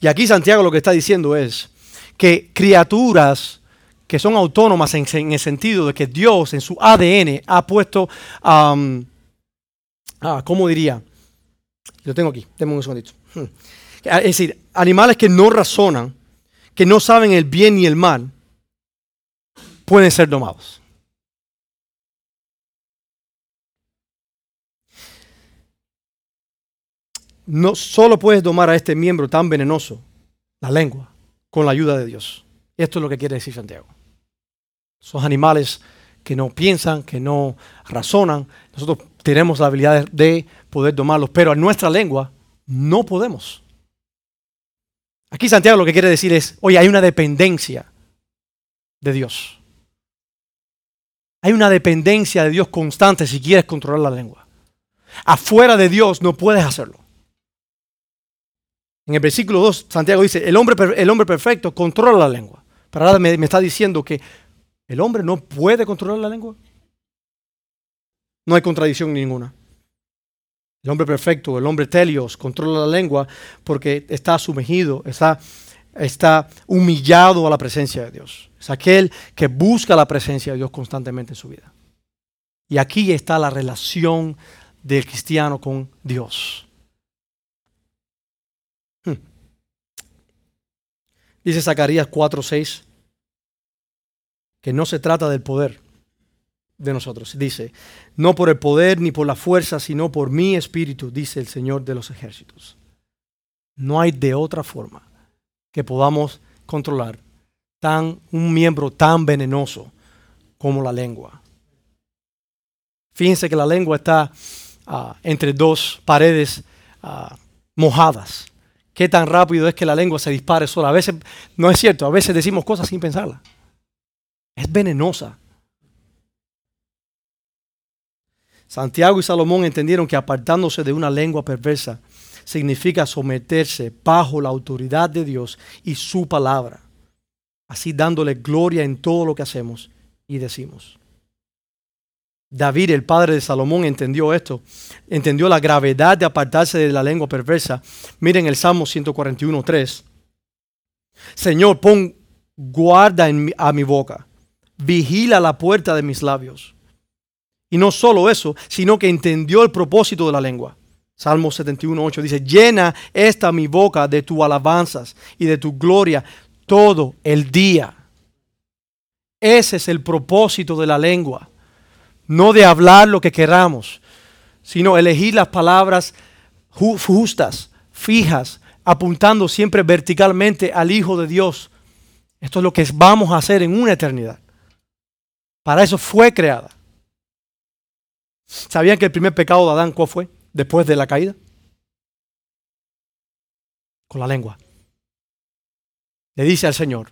Y 0.00 0.08
aquí 0.08 0.26
Santiago 0.26 0.64
lo 0.64 0.70
que 0.72 0.78
está 0.78 0.90
diciendo 0.90 1.36
es, 1.36 1.70
que 2.16 2.50
criaturas 2.52 3.60
que 4.08 4.18
son 4.18 4.34
autónomas 4.34 4.92
en, 4.94 5.32
el 5.32 5.38
sentido 5.38 5.86
de 5.86 5.94
que 5.94 6.08
Dios 6.08 6.54
en 6.54 6.60
su 6.60 6.76
ADN 6.80 7.40
ha 7.46 7.66
puesto, 7.66 8.08
ah, 8.42 8.74
¿cómo 10.44 10.66
diría? 10.66 11.00
Lo 12.04 12.14
tengo 12.14 12.30
aquí, 12.30 12.44
tengo 12.56 12.74
un 12.74 12.82
segundito. 12.82 13.12
Hmm. 13.34 13.44
Es 14.04 14.24
decir, 14.24 14.58
animales 14.74 15.16
que 15.16 15.28
no 15.28 15.50
razonan, 15.50 16.14
que 16.74 16.84
no 16.84 16.98
saben 16.98 17.32
el 17.32 17.44
bien 17.44 17.76
ni 17.76 17.86
el 17.86 17.94
mal, 17.94 18.30
pueden 19.92 20.10
ser 20.10 20.26
domados. 20.26 20.80
No 27.44 27.74
solo 27.74 28.18
puedes 28.18 28.42
domar 28.42 28.70
a 28.70 28.74
este 28.74 28.96
miembro 28.96 29.28
tan 29.28 29.50
venenoso, 29.50 30.00
la 30.62 30.70
lengua, 30.70 31.12
con 31.50 31.66
la 31.66 31.72
ayuda 31.72 31.98
de 31.98 32.06
Dios. 32.06 32.46
Esto 32.74 32.98
es 32.98 33.02
lo 33.02 33.10
que 33.10 33.18
quiere 33.18 33.34
decir 33.34 33.52
Santiago. 33.52 33.86
Son 34.98 35.22
animales 35.22 35.82
que 36.24 36.34
no 36.34 36.48
piensan, 36.48 37.02
que 37.02 37.20
no 37.20 37.58
razonan. 37.84 38.48
Nosotros 38.72 39.06
tenemos 39.22 39.60
la 39.60 39.66
habilidad 39.66 40.08
de 40.10 40.46
poder 40.70 40.94
domarlos, 40.94 41.28
pero 41.28 41.52
en 41.52 41.60
nuestra 41.60 41.90
lengua 41.90 42.32
no 42.64 43.04
podemos. 43.04 43.62
Aquí 45.30 45.50
Santiago 45.50 45.76
lo 45.76 45.84
que 45.84 45.92
quiere 45.92 46.08
decir 46.08 46.32
es, 46.32 46.56
oye, 46.62 46.78
hay 46.78 46.88
una 46.88 47.02
dependencia 47.02 47.92
de 49.02 49.12
Dios. 49.12 49.61
Hay 51.42 51.52
una 51.52 51.68
dependencia 51.68 52.44
de 52.44 52.50
Dios 52.50 52.68
constante 52.68 53.26
si 53.26 53.40
quieres 53.40 53.64
controlar 53.64 54.00
la 54.00 54.16
lengua. 54.16 54.46
Afuera 55.24 55.76
de 55.76 55.88
Dios 55.88 56.22
no 56.22 56.34
puedes 56.34 56.64
hacerlo. 56.64 56.98
En 59.06 59.14
el 59.14 59.20
versículo 59.20 59.60
2, 59.60 59.86
Santiago 59.88 60.22
dice, 60.22 60.48
el 60.48 60.56
hombre, 60.56 60.76
el 60.96 61.10
hombre 61.10 61.26
perfecto 61.26 61.74
controla 61.74 62.18
la 62.18 62.28
lengua. 62.28 62.62
Pero 62.90 63.06
ahora 63.06 63.18
me, 63.18 63.36
me 63.36 63.46
está 63.46 63.58
diciendo 63.58 64.04
que 64.04 64.20
el 64.86 65.00
hombre 65.00 65.24
no 65.24 65.38
puede 65.38 65.84
controlar 65.84 66.18
la 66.18 66.28
lengua. 66.28 66.54
No 68.46 68.54
hay 68.54 68.62
contradicción 68.62 69.12
ninguna. 69.12 69.52
El 70.84 70.90
hombre 70.90 71.06
perfecto, 71.06 71.58
el 71.58 71.66
hombre 71.66 71.86
telios, 71.86 72.36
controla 72.36 72.80
la 72.80 72.86
lengua 72.86 73.26
porque 73.62 74.04
está 74.08 74.38
sumergido, 74.38 75.02
está, 75.06 75.38
está 75.94 76.48
humillado 76.66 77.46
a 77.46 77.50
la 77.50 77.58
presencia 77.58 78.04
de 78.04 78.10
Dios. 78.10 78.50
Es 78.62 78.70
aquel 78.70 79.10
que 79.34 79.48
busca 79.48 79.96
la 79.96 80.06
presencia 80.06 80.52
de 80.52 80.58
Dios 80.58 80.70
constantemente 80.70 81.32
en 81.32 81.36
su 81.36 81.48
vida. 81.48 81.72
Y 82.68 82.78
aquí 82.78 83.10
está 83.10 83.36
la 83.36 83.50
relación 83.50 84.36
del 84.84 85.04
cristiano 85.04 85.60
con 85.60 85.90
Dios. 86.04 86.64
Hmm. 89.04 89.14
Dice 91.42 91.60
Zacarías 91.60 92.08
4:6 92.08 92.84
que 94.60 94.72
no 94.72 94.86
se 94.86 95.00
trata 95.00 95.28
del 95.28 95.42
poder 95.42 95.80
de 96.78 96.92
nosotros. 96.92 97.36
Dice, 97.36 97.72
no 98.14 98.36
por 98.36 98.48
el 98.48 98.60
poder 98.60 99.00
ni 99.00 99.10
por 99.10 99.26
la 99.26 99.34
fuerza, 99.34 99.80
sino 99.80 100.12
por 100.12 100.30
mi 100.30 100.54
espíritu, 100.54 101.10
dice 101.10 101.40
el 101.40 101.48
Señor 101.48 101.84
de 101.84 101.96
los 101.96 102.10
ejércitos. 102.10 102.76
No 103.74 104.00
hay 104.00 104.12
de 104.12 104.34
otra 104.34 104.62
forma 104.62 105.02
que 105.72 105.82
podamos 105.82 106.40
controlar 106.64 107.18
tan, 107.82 108.20
un 108.30 108.54
miembro 108.54 108.92
tan 108.92 109.26
venenoso 109.26 109.90
como 110.56 110.80
la 110.82 110.92
lengua. 110.92 111.42
Fíjense 113.12 113.50
que 113.50 113.56
la 113.56 113.66
lengua 113.66 113.96
está 113.96 114.30
ah, 114.86 115.16
entre 115.24 115.52
dos 115.52 116.00
paredes 116.04 116.62
ah, 117.02 117.36
mojadas 117.74 118.46
qué 118.94 119.08
tan 119.08 119.26
rápido 119.26 119.68
es 119.68 119.74
que 119.74 119.86
la 119.86 119.94
lengua 119.94 120.18
se 120.18 120.30
dispare 120.30 120.66
sola. 120.66 120.90
A 120.90 120.92
veces, 120.92 121.16
no 121.56 121.70
es 121.70 121.78
cierto, 121.78 122.06
a 122.06 122.10
veces 122.10 122.34
decimos 122.34 122.64
cosas 122.64 122.88
sin 122.88 123.00
pensarla. 123.00 123.42
Es 124.54 124.70
venenosa. 124.70 125.38
Santiago 128.66 129.20
y 129.20 129.22
Salomón 129.22 129.64
entendieron 129.64 130.06
que 130.06 130.16
apartándose 130.16 130.82
de 130.82 130.92
una 130.92 131.10
lengua 131.10 131.44
perversa 131.44 132.00
significa 132.44 133.06
someterse 133.06 133.92
bajo 134.02 134.40
la 134.40 134.48
autoridad 134.48 135.10
de 135.10 135.24
Dios 135.24 135.58
y 135.84 135.94
su 135.94 136.26
palabra, 136.26 136.80
así 137.72 137.94
dándole 137.94 138.34
gloria 138.34 138.84
en 138.84 138.98
todo 138.98 139.24
lo 139.24 139.34
que 139.34 139.42
hacemos 139.42 139.90
y 140.28 140.36
decimos. 140.36 140.98
David, 142.50 142.90
el 142.90 143.02
padre 143.02 143.32
de 143.32 143.40
Salomón, 143.40 143.86
entendió 143.86 144.34
esto, 144.34 144.60
entendió 145.08 145.48
la 145.48 145.58
gravedad 145.58 146.18
de 146.18 146.26
apartarse 146.26 146.76
de 146.76 146.92
la 146.92 147.02
lengua 147.02 147.26
perversa. 147.26 147.82
Miren 148.20 148.46
el 148.46 148.56
Salmo 148.56 148.84
141, 148.84 149.62
3. 149.62 150.04
Señor, 151.34 151.80
pon 151.80 152.14
guarda 152.54 153.28
a 153.56 153.72
mi 153.72 153.82
boca, 153.84 154.26
vigila 154.76 155.40
la 155.40 155.56
puerta 155.56 155.94
de 155.94 156.02
mis 156.02 156.22
labios. 156.22 156.74
Y 157.70 157.78
no 157.78 157.90
solo 157.90 158.28
eso, 158.28 158.54
sino 158.68 158.98
que 158.98 159.08
entendió 159.08 159.62
el 159.62 159.70
propósito 159.70 160.26
de 160.26 160.32
la 160.32 160.42
lengua. 160.42 160.76
Salmo 161.16 161.50
71, 161.50 162.04
8 162.04 162.20
dice, 162.20 162.40
llena 162.40 162.94
esta 163.14 163.50
mi 163.50 163.66
boca 163.66 164.06
de 164.06 164.20
tus 164.22 164.42
alabanzas 164.42 165.16
y 165.38 165.46
de 165.46 165.56
tu 165.56 165.78
gloria 165.78 166.22
todo 166.72 167.14
el 167.22 167.50
día. 167.50 167.94
Ese 169.38 169.76
es 169.76 169.88
el 169.88 170.02
propósito 170.02 170.74
de 170.80 170.86
la 170.86 170.96
lengua. 170.96 171.50
No 172.26 172.54
de 172.54 172.64
hablar 172.64 173.08
lo 173.08 173.20
que 173.20 173.30
queramos, 173.30 174.00
sino 174.62 174.96
elegir 174.96 175.34
las 175.34 175.48
palabras 175.48 176.14
justas, 176.70 177.70
fijas, 177.90 178.62
apuntando 178.84 179.48
siempre 179.48 179.82
verticalmente 179.82 180.72
al 180.72 180.90
Hijo 180.90 181.20
de 181.20 181.26
Dios. 181.26 181.70
Esto 182.40 182.60
es 182.60 182.62
lo 182.62 182.72
que 182.72 182.88
vamos 182.94 183.32
a 183.32 183.36
hacer 183.36 183.62
en 183.62 183.78
una 183.78 183.92
eternidad. 183.92 184.38
Para 185.62 185.82
eso 185.82 185.98
fue 185.98 186.32
creada. 186.32 186.70
¿Sabían 188.46 188.96
que 188.96 189.04
el 189.04 189.12
primer 189.12 189.34
pecado 189.34 189.66
de 189.66 189.72
Adán 189.72 189.92
cuál 189.92 190.08
fue 190.08 190.28
después 190.54 190.86
de 190.86 190.96
la 190.96 191.06
caída? 191.06 191.34
Con 194.08 194.22
la 194.22 194.26
lengua. 194.26 194.56
Le 196.34 196.44
dice 196.44 196.66
al 196.66 196.74
Señor, 196.74 197.10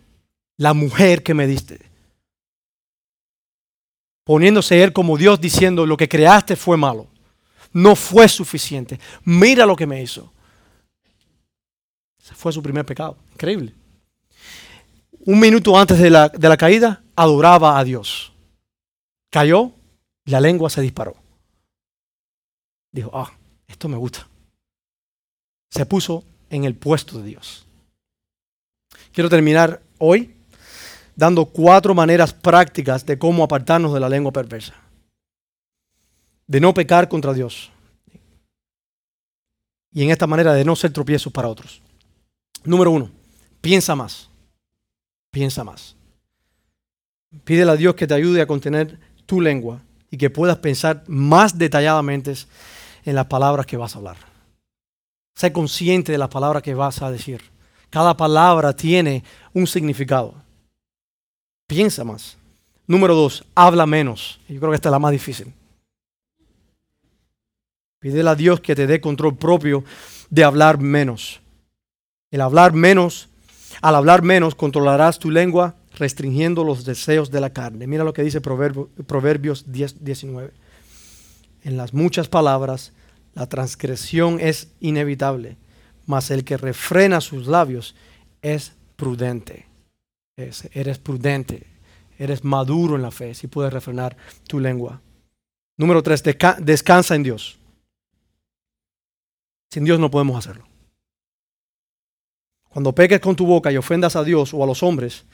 la 0.57 0.75
mujer 0.75 1.23
que 1.23 1.35
me 1.35 1.47
diste. 1.47 1.81
Poniéndose 4.25 4.83
él 4.83 4.93
como 4.93 5.17
Dios 5.17 5.41
diciendo, 5.41 5.87
lo 5.87 5.97
que 5.97 6.09
creaste 6.09 6.57
fue 6.57 6.77
malo. 6.77 7.09
No 7.73 7.97
fue 7.97 8.29
suficiente. 8.29 8.99
Mira 9.25 9.67
lo 9.67 9.77
que 9.77 9.87
me 9.87 10.03
hizo. 10.03 10.33
Ese 12.23 12.35
fue 12.35 12.53
su 12.53 12.63
primer 12.63 12.85
pecado. 12.85 13.17
Increíble. 13.33 13.75
Un 15.27 15.39
minuto 15.39 15.79
antes 15.79 15.99
de 15.99 16.11
la, 16.11 16.29
de 16.29 16.49
la 16.49 16.57
caída, 16.57 17.03
adoraba 17.15 17.79
a 17.79 17.85
Dios. 17.85 18.33
Cayó 19.31 19.73
y 20.25 20.31
la 20.31 20.41
lengua 20.41 20.71
se 20.71 20.81
disparó. 20.81 21.17
Dijo, 22.93 23.11
ah, 23.15 23.33
esto 23.69 23.89
me 23.89 23.97
gusta. 23.97 24.29
Se 25.71 25.87
puso 25.87 26.25
en 26.49 26.65
el 26.65 26.75
puesto 26.75 27.19
de 27.19 27.29
Dios. 27.29 27.67
Quiero 29.13 29.29
terminar 29.29 29.83
hoy 29.99 30.35
dando 31.17 31.45
cuatro 31.47 31.95
maneras 31.95 32.33
prácticas 32.33 33.05
de 33.05 33.19
cómo 33.19 33.45
apartarnos 33.45 33.93
de 33.93 34.01
la 34.01 34.09
lengua 34.09 34.33
perversa. 34.33 34.75
De 36.47 36.61
no 36.61 36.73
pecar 36.73 37.09
contra 37.09 37.35
Dios. 37.35 37.71
Y 39.93 40.03
en 40.05 40.11
esta 40.11 40.27
manera 40.27 40.55
de 40.55 40.65
no 40.65 40.77
ser 40.77 40.93
tropiezos 40.93 41.33
para 41.33 41.49
otros. 41.49 41.83
Número 42.65 42.91
uno, 42.91 43.11
piensa 43.61 43.95
más. 43.95 44.31
Piensa 45.31 45.65
más. 45.65 45.97
Pídele 47.45 47.71
a 47.71 47.77
Dios 47.77 47.95
que 47.95 48.07
te 48.07 48.15
ayude 48.15 48.41
a 48.41 48.47
contener 48.47 48.99
tu 49.27 49.41
lengua 49.41 49.83
y 50.11 50.17
que 50.17 50.31
puedas 50.31 50.59
pensar 50.59 51.05
más 51.07 51.59
detalladamente 51.59 52.35
en 53.05 53.15
las 53.15 53.27
palabras 53.27 53.67
que 53.67 53.77
vas 53.77 53.95
a 53.95 53.99
hablar. 53.99 54.17
Sé 55.37 55.53
consciente 55.53 56.13
de 56.13 56.19
las 56.19 56.29
palabras 56.29 56.63
que 56.63 56.75
vas 56.75 57.03
a 57.03 57.11
decir. 57.11 57.43
Cada 57.91 58.17
palabra 58.17 58.73
tiene 58.73 59.25
un 59.53 59.67
significado. 59.67 60.35
Piensa 61.67 62.05
más. 62.05 62.37
Número 62.87 63.15
dos, 63.15 63.45
habla 63.55 63.87
menos. 63.87 64.41
Yo 64.49 64.59
creo 64.59 64.71
que 64.71 64.77
esta 64.77 64.89
es 64.89 64.93
la 64.93 64.99
más 64.99 65.13
difícil. 65.13 65.53
Pídele 68.01 68.31
a 68.31 68.35
Dios 68.35 68.61
que 68.61 68.75
te 68.75 68.87
dé 68.87 69.01
control 69.01 69.37
propio 69.37 69.85
de 70.31 70.43
hablar 70.43 70.81
menos. 70.81 71.41
El 72.31 72.41
hablar 72.41 72.73
menos, 72.73 73.29
al 73.83 73.95
hablar 73.95 74.23
menos, 74.23 74.55
controlarás 74.55 75.19
tu 75.19 75.31
lengua 75.31 75.75
restringiendo 75.97 76.65
los 76.65 76.85
deseos 76.85 77.31
de 77.31 77.41
la 77.41 77.51
carne. 77.51 77.87
Mira 77.87 78.05
lo 78.05 78.13
que 78.13 78.23
dice 78.23 78.41
Proverbios 78.41 79.71
10, 79.71 80.03
19. 80.03 80.53
En 81.63 81.77
las 81.77 81.93
muchas 81.93 82.29
palabras, 82.29 82.93
la 83.35 83.47
transgresión 83.47 84.41
es 84.41 84.69
inevitable, 84.81 85.57
mas 86.11 86.31
el 86.33 86.45
que 86.45 86.57
refrena 86.57 87.21
sus 87.21 87.47
labios 87.47 87.95
es 88.43 88.73
prudente. 88.97 89.67
eres 90.37 90.99
prudente, 90.99 91.67
eres 92.19 92.43
maduro 92.45 92.97
en 92.97 93.03
la 93.03 93.13
fe 93.13 93.33
si 93.35 93.47
puedes 93.47 93.73
refrenar 93.73 94.17
tu 94.49 94.59
lengua. 94.59 95.01
Número 95.79 96.03
tres, 96.03 96.23
descansa 96.59 97.15
en 97.15 97.23
Dios. 97.23 97.59
Sin 99.71 99.85
Dios 99.85 100.01
no 100.01 100.11
podemos 100.11 100.37
hacerlo. 100.37 100.67
Cuando 102.69 102.93
peques 102.93 103.21
con 103.21 103.37
tu 103.37 103.47
boca 103.47 103.71
y 103.71 103.77
ofendas 103.77 104.17
a 104.17 104.25
Dios 104.25 104.53
o 104.53 104.65
a 104.65 104.67
los 104.67 104.83
hombres, 104.83 105.25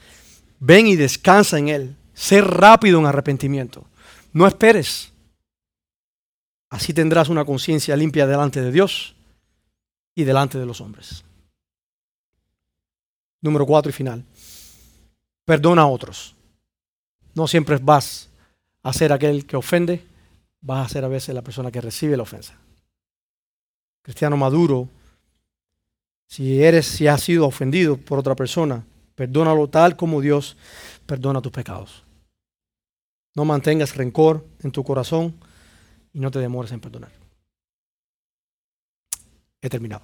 ven 0.59 0.85
y 0.85 0.95
descansa 0.95 1.57
en 1.57 1.69
Él. 1.69 1.95
Sé 2.13 2.41
rápido 2.41 2.99
en 2.99 3.07
arrepentimiento. 3.07 3.87
No 4.31 4.45
esperes. 4.45 5.11
Así 6.69 6.93
tendrás 6.93 7.29
una 7.29 7.45
conciencia 7.45 7.95
limpia 7.95 8.27
delante 8.27 8.61
de 8.61 8.71
Dios 8.71 9.16
y 10.17 10.23
delante 10.23 10.57
de 10.57 10.65
los 10.65 10.81
hombres. 10.81 11.23
Número 13.39 13.67
cuatro 13.67 13.91
y 13.91 13.93
final. 13.93 14.25
Perdona 15.45 15.83
a 15.83 15.87
otros. 15.87 16.35
No 17.35 17.47
siempre 17.47 17.77
vas 17.77 18.27
a 18.81 18.91
ser 18.93 19.13
aquel 19.13 19.45
que 19.45 19.55
ofende, 19.55 20.03
vas 20.59 20.87
a 20.87 20.89
ser 20.89 21.05
a 21.05 21.07
veces 21.07 21.35
la 21.35 21.43
persona 21.43 21.69
que 21.69 21.81
recibe 21.81 22.17
la 22.17 22.23
ofensa. 22.23 22.57
Cristiano 24.01 24.35
maduro, 24.37 24.89
si 26.25 26.63
eres, 26.63 26.87
si 26.87 27.05
has 27.05 27.21
sido 27.21 27.45
ofendido 27.45 27.97
por 27.97 28.17
otra 28.17 28.35
persona, 28.35 28.83
perdónalo 29.13 29.69
tal 29.69 29.95
como 29.95 30.19
Dios 30.19 30.57
perdona 31.05 31.43
tus 31.43 31.51
pecados. 31.51 32.03
No 33.35 33.45
mantengas 33.45 33.95
rencor 33.95 34.43
en 34.63 34.71
tu 34.71 34.83
corazón 34.83 35.35
y 36.11 36.19
no 36.19 36.31
te 36.31 36.39
demores 36.39 36.71
en 36.71 36.79
perdonar. 36.79 37.16
He 39.61 39.69
terminado. 39.69 40.03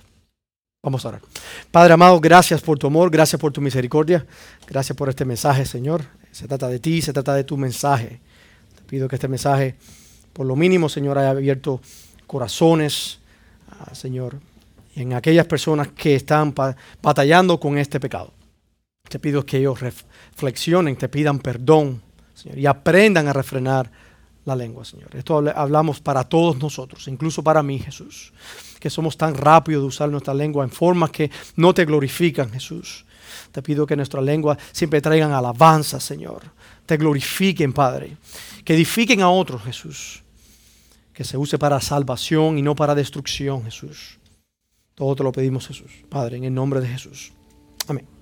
Vamos 0.83 1.05
a 1.05 1.09
orar. 1.09 1.21
Padre 1.71 1.93
amado, 1.93 2.19
gracias 2.19 2.61
por 2.61 2.77
tu 2.77 2.87
amor, 2.87 3.09
gracias 3.09 3.39
por 3.39 3.53
tu 3.53 3.61
misericordia, 3.61 4.25
gracias 4.67 4.97
por 4.97 5.07
este 5.07 5.23
mensaje, 5.23 5.65
Señor. 5.65 6.03
Se 6.31 6.47
trata 6.47 6.67
de 6.67 6.79
ti, 6.79 7.01
se 7.01 7.13
trata 7.13 7.33
de 7.35 7.45
tu 7.45 7.55
mensaje. 7.55 8.19
Te 8.75 8.81
pido 8.83 9.07
que 9.07 9.15
este 9.15 9.29
mensaje, 9.29 9.75
por 10.33 10.45
lo 10.45 10.55
mínimo, 10.57 10.89
Señor, 10.89 11.17
haya 11.17 11.29
abierto 11.29 11.79
corazones, 12.27 13.19
ah, 13.69 13.95
Señor, 13.95 14.39
en 14.95 15.13
aquellas 15.13 15.45
personas 15.45 15.89
que 15.89 16.15
están 16.15 16.53
batallando 17.01 17.59
con 17.59 17.77
este 17.77 17.99
pecado. 17.99 18.33
Te 19.07 19.19
pido 19.19 19.45
que 19.45 19.57
ellos 19.59 19.79
reflexionen, 19.79 20.95
te 20.95 21.07
pidan 21.07 21.39
perdón, 21.39 22.01
Señor, 22.33 22.57
y 22.57 22.65
aprendan 22.65 23.27
a 23.27 23.33
refrenar 23.33 23.89
la 24.45 24.55
lengua, 24.55 24.83
Señor. 24.83 25.15
Esto 25.15 25.37
hablamos 25.55 26.01
para 26.01 26.23
todos 26.23 26.57
nosotros, 26.57 27.07
incluso 27.07 27.43
para 27.43 27.63
mí, 27.63 27.79
Jesús, 27.79 28.33
que 28.83 28.89
somos 28.89 29.15
tan 29.15 29.33
rápidos 29.33 29.81
de 29.81 29.87
usar 29.87 30.09
nuestra 30.09 30.33
lengua 30.33 30.61
en 30.61 30.69
formas 30.69 31.09
que 31.09 31.31
no 31.55 31.73
te 31.73 31.85
glorifican, 31.85 32.51
Jesús. 32.51 33.05
Te 33.53 33.61
pido 33.61 33.87
que 33.87 33.95
nuestra 33.95 34.21
lengua 34.21 34.57
siempre 34.73 34.99
traigan 34.99 35.31
alabanza, 35.31 36.01
Señor. 36.01 36.41
Te 36.85 36.97
glorifiquen, 36.97 37.71
Padre. 37.71 38.17
Que 38.65 38.73
edifiquen 38.73 39.21
a 39.21 39.29
otros, 39.29 39.63
Jesús. 39.63 40.21
Que 41.13 41.23
se 41.23 41.37
use 41.37 41.57
para 41.57 41.79
salvación 41.79 42.57
y 42.57 42.61
no 42.61 42.75
para 42.75 42.93
destrucción, 42.93 43.63
Jesús. 43.63 44.19
Todo 44.95 45.15
te 45.15 45.23
lo 45.23 45.31
pedimos, 45.31 45.65
Jesús. 45.65 45.89
Padre, 46.09 46.35
en 46.35 46.43
el 46.43 46.53
nombre 46.53 46.81
de 46.81 46.89
Jesús. 46.89 47.31
Amén. 47.87 48.12